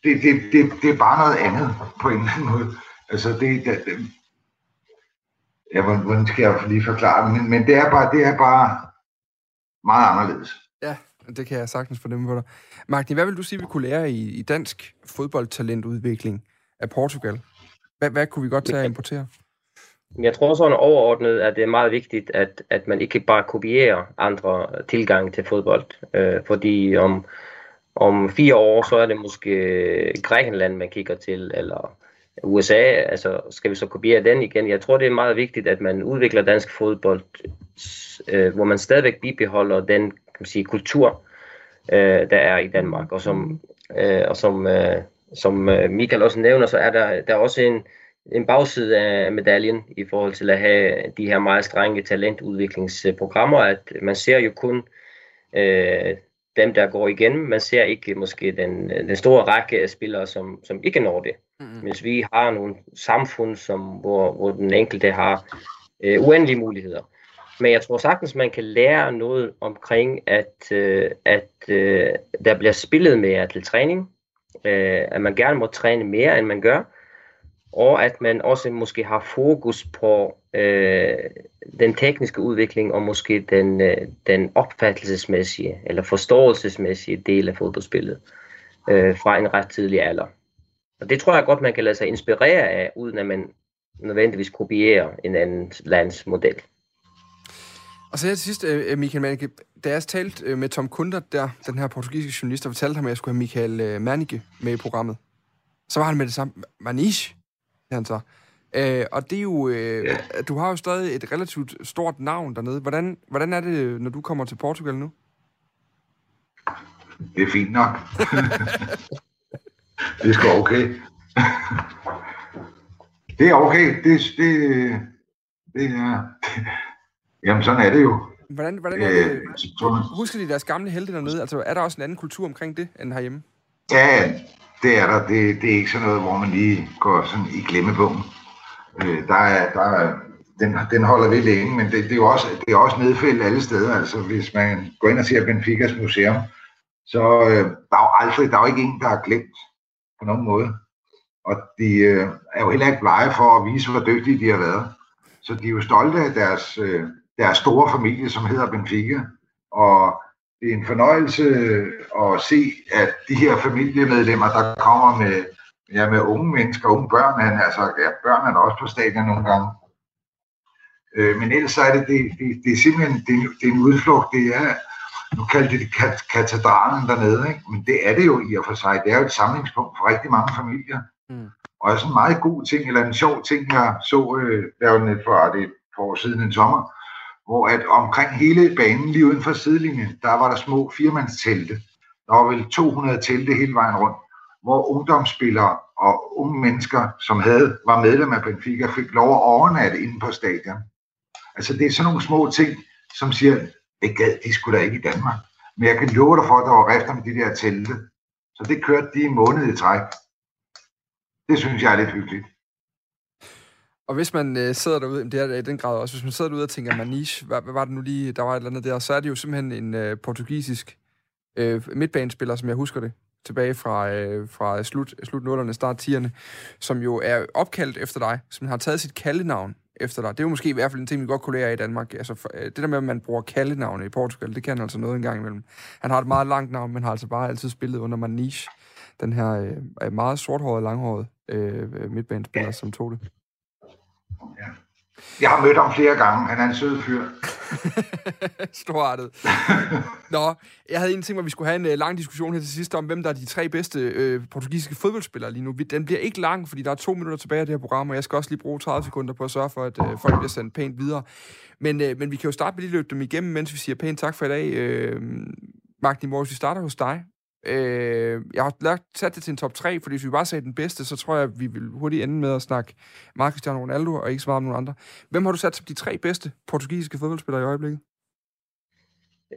[0.03, 2.68] det, det, det, det er bare noget andet på en eller anden måde.
[3.10, 4.12] Altså det, det, det
[5.76, 8.82] ja, hvordan skal jeg lige forklare det, men, men det, er bare, det er bare
[9.84, 10.56] meget anderledes.
[10.82, 10.97] Ja,
[11.38, 12.43] det kan jeg sagtens fornemme på dig.
[12.88, 16.43] Magni, hvad vil du sige, vi kunne lære i, i dansk fodboldtalentudvikling
[16.80, 17.41] af Portugal?
[17.97, 19.28] Hvad, hvad kunne vi godt tage at importere?
[20.20, 24.03] Jeg tror sådan overordnet, at det er meget vigtigt, at, at man ikke bare kopierer
[24.18, 25.86] andre tilgang til fodbold.
[26.13, 27.26] Øh, fordi om,
[27.95, 31.97] om fire år, så er det måske Grækenland, man kigger til, eller
[32.43, 34.70] USA, altså skal vi så kopiere den igen?
[34.70, 37.22] Jeg tror, det er meget vigtigt, at man udvikler dansk fodbold,
[38.28, 41.22] øh, hvor man stadigvæk bibeholder den kan man sige, kultur,
[41.91, 43.11] øh, der er i Danmark.
[43.11, 43.59] Og som,
[43.97, 44.97] øh, og som, øh,
[45.34, 47.84] som øh, Michael også nævner, så er der, der er også en,
[48.32, 53.92] en bagside af medaljen i forhold til at have de her meget strenge talentudviklingsprogrammer, at
[54.02, 54.84] man ser jo kun
[55.56, 56.16] øh,
[56.56, 57.46] dem, der går igennem.
[57.46, 61.32] Man ser ikke måske den, den store række af spillere, som, som ikke når det.
[61.60, 61.80] Mm-hmm.
[61.80, 65.46] Hvis vi har nogle samfund, som, hvor, hvor den enkelte har
[66.04, 67.10] øh, uendelige muligheder.
[67.60, 72.14] Men jeg tror sagtens, man kan lære noget omkring, at, øh, at øh,
[72.46, 74.10] der bliver spillet mere til træning,
[74.66, 76.84] øh, at man gerne må træne mere, end man gør,
[77.76, 81.18] og at man også måske har fokus på øh,
[81.80, 83.98] den tekniske udvikling og måske den, øh,
[84.28, 88.20] den opfattelsesmæssige eller forståelsesmæssige del af fodboldspillet
[88.90, 90.26] øh, fra en ret tidlig alder.
[91.02, 93.50] Og det tror jeg godt, man kan lade sig inspirere af, uden at man
[94.00, 96.56] nødvendigvis kopierer en anden lands model.
[98.12, 99.50] Og så her til sidst, øh, øh, Michael Manike,
[99.84, 103.06] da jeg talte øh, med Tom Kunder, der, den her portugisiske journalist, og fortalte ham,
[103.06, 105.18] at jeg skulle have Michael Manike med i programmet,
[105.90, 106.54] så var han med det samme.
[106.80, 107.35] Manish,
[107.92, 108.20] han så.
[108.76, 110.18] Øh, og det er jo, øh, ja.
[110.48, 112.80] du har jo stadig et relativt stort navn dernede.
[112.80, 115.12] Hvordan, hvordan er det, når du kommer til Portugal nu?
[117.36, 117.90] Det er fint nok.
[120.22, 120.88] det er sgu okay.
[123.40, 124.04] det er okay.
[124.04, 125.00] Det, det,
[125.74, 126.24] det er...
[127.46, 128.26] Jamen, sådan er det jo.
[128.50, 129.32] Hvordan, hvordan er det?
[129.32, 129.42] Øh,
[130.18, 131.42] husker de deres gamle helte dernede?
[131.42, 133.44] Altså, er der også en anden kultur omkring det, end herhjemme?
[133.92, 134.34] Ja,
[134.82, 135.28] det er der.
[135.28, 138.24] Det, det er ikke sådan noget, hvor man lige går sådan i glemmebogen.
[139.02, 140.14] Øh, der er, der er,
[140.60, 143.46] den, den holder ved længe, men det, det, er jo også, det er også nedfældet
[143.46, 143.96] alle steder.
[143.96, 146.36] Altså, hvis man går ind og ser Benficas museum,
[147.06, 149.58] så øh, der er jo aldrig, der er jo ikke en, der har glemt
[150.20, 150.74] på nogen måde.
[151.46, 154.58] Og de øh, er jo heller ikke blege for at vise, hvor dygtige de har
[154.58, 154.94] været.
[155.42, 157.04] Så de er jo stolte af deres, øh,
[157.38, 159.22] deres store familie, som hedder Benfica.
[159.72, 160.22] Og
[160.60, 161.45] det er en fornøjelse
[162.24, 165.45] at se, at de her familiemedlemmer, der kommer med,
[165.93, 169.26] ja, med unge mennesker, unge børn, han, altså ja, børn er der også på stadion
[169.26, 169.68] nogle gange.
[171.16, 174.28] Øh, men ellers er det, det, det, det er simpelthen det, det er en udflugt,
[174.34, 174.76] det er,
[175.38, 177.62] nu kalder det kat, katedralen dernede, ikke?
[177.72, 179.01] men det er det jo i og for sig.
[179.06, 181.01] Det er jo et samlingspunkt for rigtig mange familier.
[181.30, 181.49] Mm.
[181.82, 184.99] Og sådan en meget god ting, eller en sjov ting, jeg så, øh, der var
[184.99, 186.91] net for det et par år siden en sommer,
[187.46, 191.74] hvor at omkring hele banen, lige uden for sidelinjen, der var der små firmandstelte.
[192.28, 194.18] Der var vel 200 telte hele vejen rundt,
[194.64, 200.00] hvor ungdomsspillere og unge mennesker, som havde, var medlem af Benfica, fik lov at overnatte
[200.00, 200.78] inde på stadion.
[201.56, 202.84] Altså det er sådan nogle små ting,
[203.20, 203.56] som siger,
[204.02, 205.39] det gad de skulle da ikke i Danmark.
[205.78, 207.93] Men jeg kan love dig for, at der var rift med de der telte.
[208.56, 210.02] Så det kørte de en måned i træk.
[211.50, 212.46] Det synes jeg er lidt hyggeligt.
[214.08, 216.49] Og hvis man øh, sidder derude, det er i den grad også, hvis man sidder
[216.49, 218.84] derude og tænker, Maniche, hvad, hvad var det nu lige, der var et eller andet
[218.84, 220.97] der, så er det jo simpelthen en øh, portugisisk
[221.56, 223.12] øh, midtbanespiller, som jeg husker det,
[223.45, 226.30] tilbage fra, øh, fra slut, slut 0'erne, start 10'erne,
[226.80, 230.32] som jo er opkaldt efter dig, som har taget sit kaldenavn efter dig.
[230.32, 232.14] Det er jo måske i hvert fald en ting, vi godt kunne lære i Danmark.
[232.14, 234.97] Altså, for, øh, det der med, at man bruger kaldenavne i Portugal, det kan altså
[234.97, 235.64] noget engang imellem.
[235.99, 238.70] Han har et meget langt navn, men har altså bare altid spillet under Maniche,
[239.22, 242.72] den her øh, meget sorthårede, langhårede øh, midtbanespiller, ja.
[242.72, 243.20] som tog det.
[244.58, 244.66] Ja.
[245.42, 246.48] Jeg har mødt ham flere gange.
[246.48, 247.24] Han er en sød fyr.
[248.84, 249.30] Storartet.
[250.30, 250.54] Nå,
[250.90, 252.96] jeg havde en ting, hvor vi skulle have en uh, lang diskussion her til sidst
[252.96, 254.00] om, hvem der er de tre bedste
[254.38, 255.72] uh, portugisiske fodboldspillere lige nu.
[255.72, 258.16] Den bliver ikke lang, fordi der er to minutter tilbage af det her program, og
[258.16, 260.50] jeg skal også lige bruge 30 sekunder på at sørge for, at uh, folk bliver
[260.50, 261.24] sendt pænt videre.
[261.80, 263.96] Men, uh, men vi kan jo starte med lige løbe dem igennem, mens vi siger
[263.96, 265.16] pænt tak for i dag.
[265.16, 265.22] Uh,
[266.02, 267.24] Magni Morris, vi starter hos dig.
[267.66, 270.66] Øh, jeg har lagt, sat det til en top 3, fordi hvis vi bare sagde
[270.66, 272.95] den bedste, så tror jeg, at vi vil hurtigt ende med at snakke
[273.36, 274.93] Marcus Cristiano Ronaldo, og ikke så meget om nogen andre.
[275.30, 277.99] Hvem har du sat som de tre bedste portugisiske fodboldspillere i øjeblikket?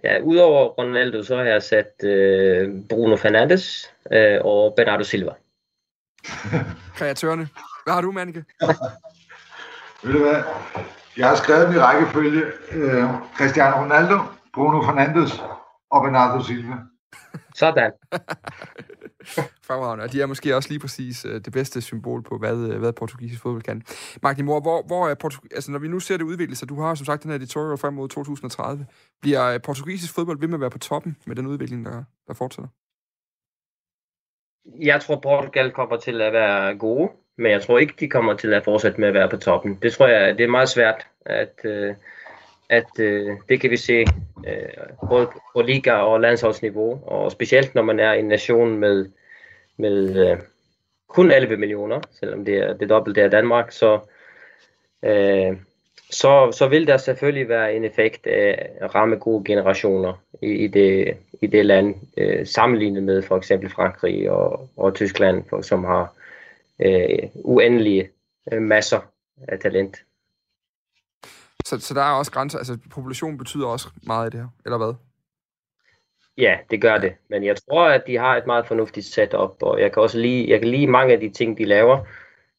[0.04, 5.32] Ja, udover Ronaldo, så har jeg sat øh, Bruno Fernandes øh, og Bernardo Silva.
[6.98, 7.48] Kreatørerne.
[7.84, 8.44] Hvad har du, Manneke?
[10.02, 10.42] Ved du hvad?
[11.16, 12.44] Jeg har skrevet i rækkefølge.
[12.72, 13.04] Øh,
[13.36, 14.18] Cristiano Ronaldo,
[14.54, 15.42] Bruno Fernandes
[15.90, 16.74] og Bernardo Silva.
[17.54, 17.92] Sådan.
[19.66, 20.04] Fremragende.
[20.04, 22.92] Og de er måske også lige præcis uh, det bedste symbol på, hvad, uh, hvad
[22.92, 23.82] portugisisk fodbold kan.
[24.22, 26.80] Magni Mor, hvor, hvor er Portug- altså, når vi nu ser det udvikle sig, du
[26.80, 28.86] har som sagt den her editorial frem mod 2030,
[29.20, 32.34] bliver uh, portugisisk fodbold ved med at være på toppen med den udvikling, der, der
[32.34, 32.68] fortsætter?
[34.80, 38.54] Jeg tror, Portugal kommer til at være gode, men jeg tror ikke, de kommer til
[38.54, 39.74] at fortsætte med at være på toppen.
[39.82, 41.61] Det tror jeg, det er meget svært at...
[41.64, 41.94] Uh,
[42.69, 44.05] at øh, det kan vi se
[44.47, 49.07] øh, både på liga- og landsholdsniveau, og specielt når man er en nation med,
[49.77, 50.39] med øh,
[51.09, 54.01] kun 11 millioner, selvom det er det dobbelte af Danmark, så,
[55.03, 55.57] øh,
[56.11, 60.66] så, så vil der selvfølgelig være en effekt af at ramme gode generationer i, i,
[60.66, 65.85] det, i det land, øh, sammenlignet med for eksempel Frankrig og, og Tyskland, for, som
[65.85, 66.14] har
[66.79, 68.11] øh, uendelige
[68.53, 69.01] øh, masser
[69.49, 69.97] af talent.
[71.69, 74.79] Så, så der er også grænser, altså populationen betyder også meget i det her, eller
[74.79, 74.95] hvad?
[76.39, 77.14] Ja, det gør det.
[77.31, 80.51] Men jeg tror, at de har et meget fornuftigt setup, og jeg kan også lide,
[80.51, 81.99] jeg kan lide mange af de ting, de laver,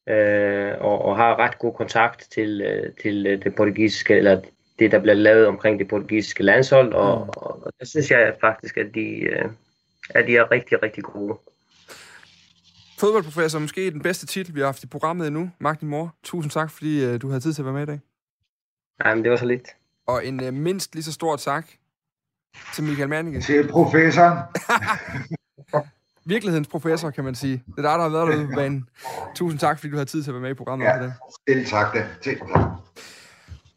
[0.10, 4.41] øh, og, og har ret god kontakt til, øh, til øh, det portugisiske, eller
[4.80, 7.30] det, der bliver lavet omkring det portugisiske landshold, og, mm.
[7.30, 9.45] og, og det synes jeg faktisk, at de, øh,
[10.10, 11.38] at de er rigtig, rigtig gode.
[12.99, 15.51] Fodboldprofessor, måske den bedste titel, vi har haft i programmet endnu.
[15.60, 17.86] Mark, din mor, tusind tak, fordi øh, du havde tid til at være med i
[17.86, 17.99] dag.
[19.05, 19.67] Jamen, det var så lidt.
[20.07, 21.67] Og en øh, mindst lige så stor tak
[22.75, 23.41] til Michael Manninge.
[23.41, 24.37] Til professoren.
[26.25, 27.53] Virkelighedens professor, kan man sige.
[27.53, 28.89] Det er dig, der har været derude på banen.
[29.35, 30.85] Tusind tak, fordi du har tid til at være med i programmet.
[30.85, 31.11] Ja,
[31.49, 32.07] selv tak da.
[32.21, 32.65] Selv tak.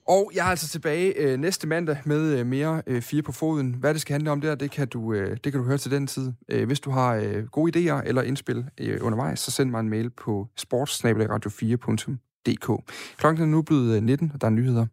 [0.08, 3.74] Og jeg er altså tilbage øh, næste mandag med øh, mere øh, Fire på foden.
[3.74, 5.90] Hvad det skal handle om der, det kan du, øh, det kan du høre til
[5.90, 6.32] den tid.
[6.48, 9.88] Øh, hvis du har øh, gode idéer eller indspil øh, undervejs, så send mig en
[9.88, 12.82] mail på sportssnabelagradio4.dk.
[13.16, 14.86] Klokken er nu blevet 19, øh, og der er nyheder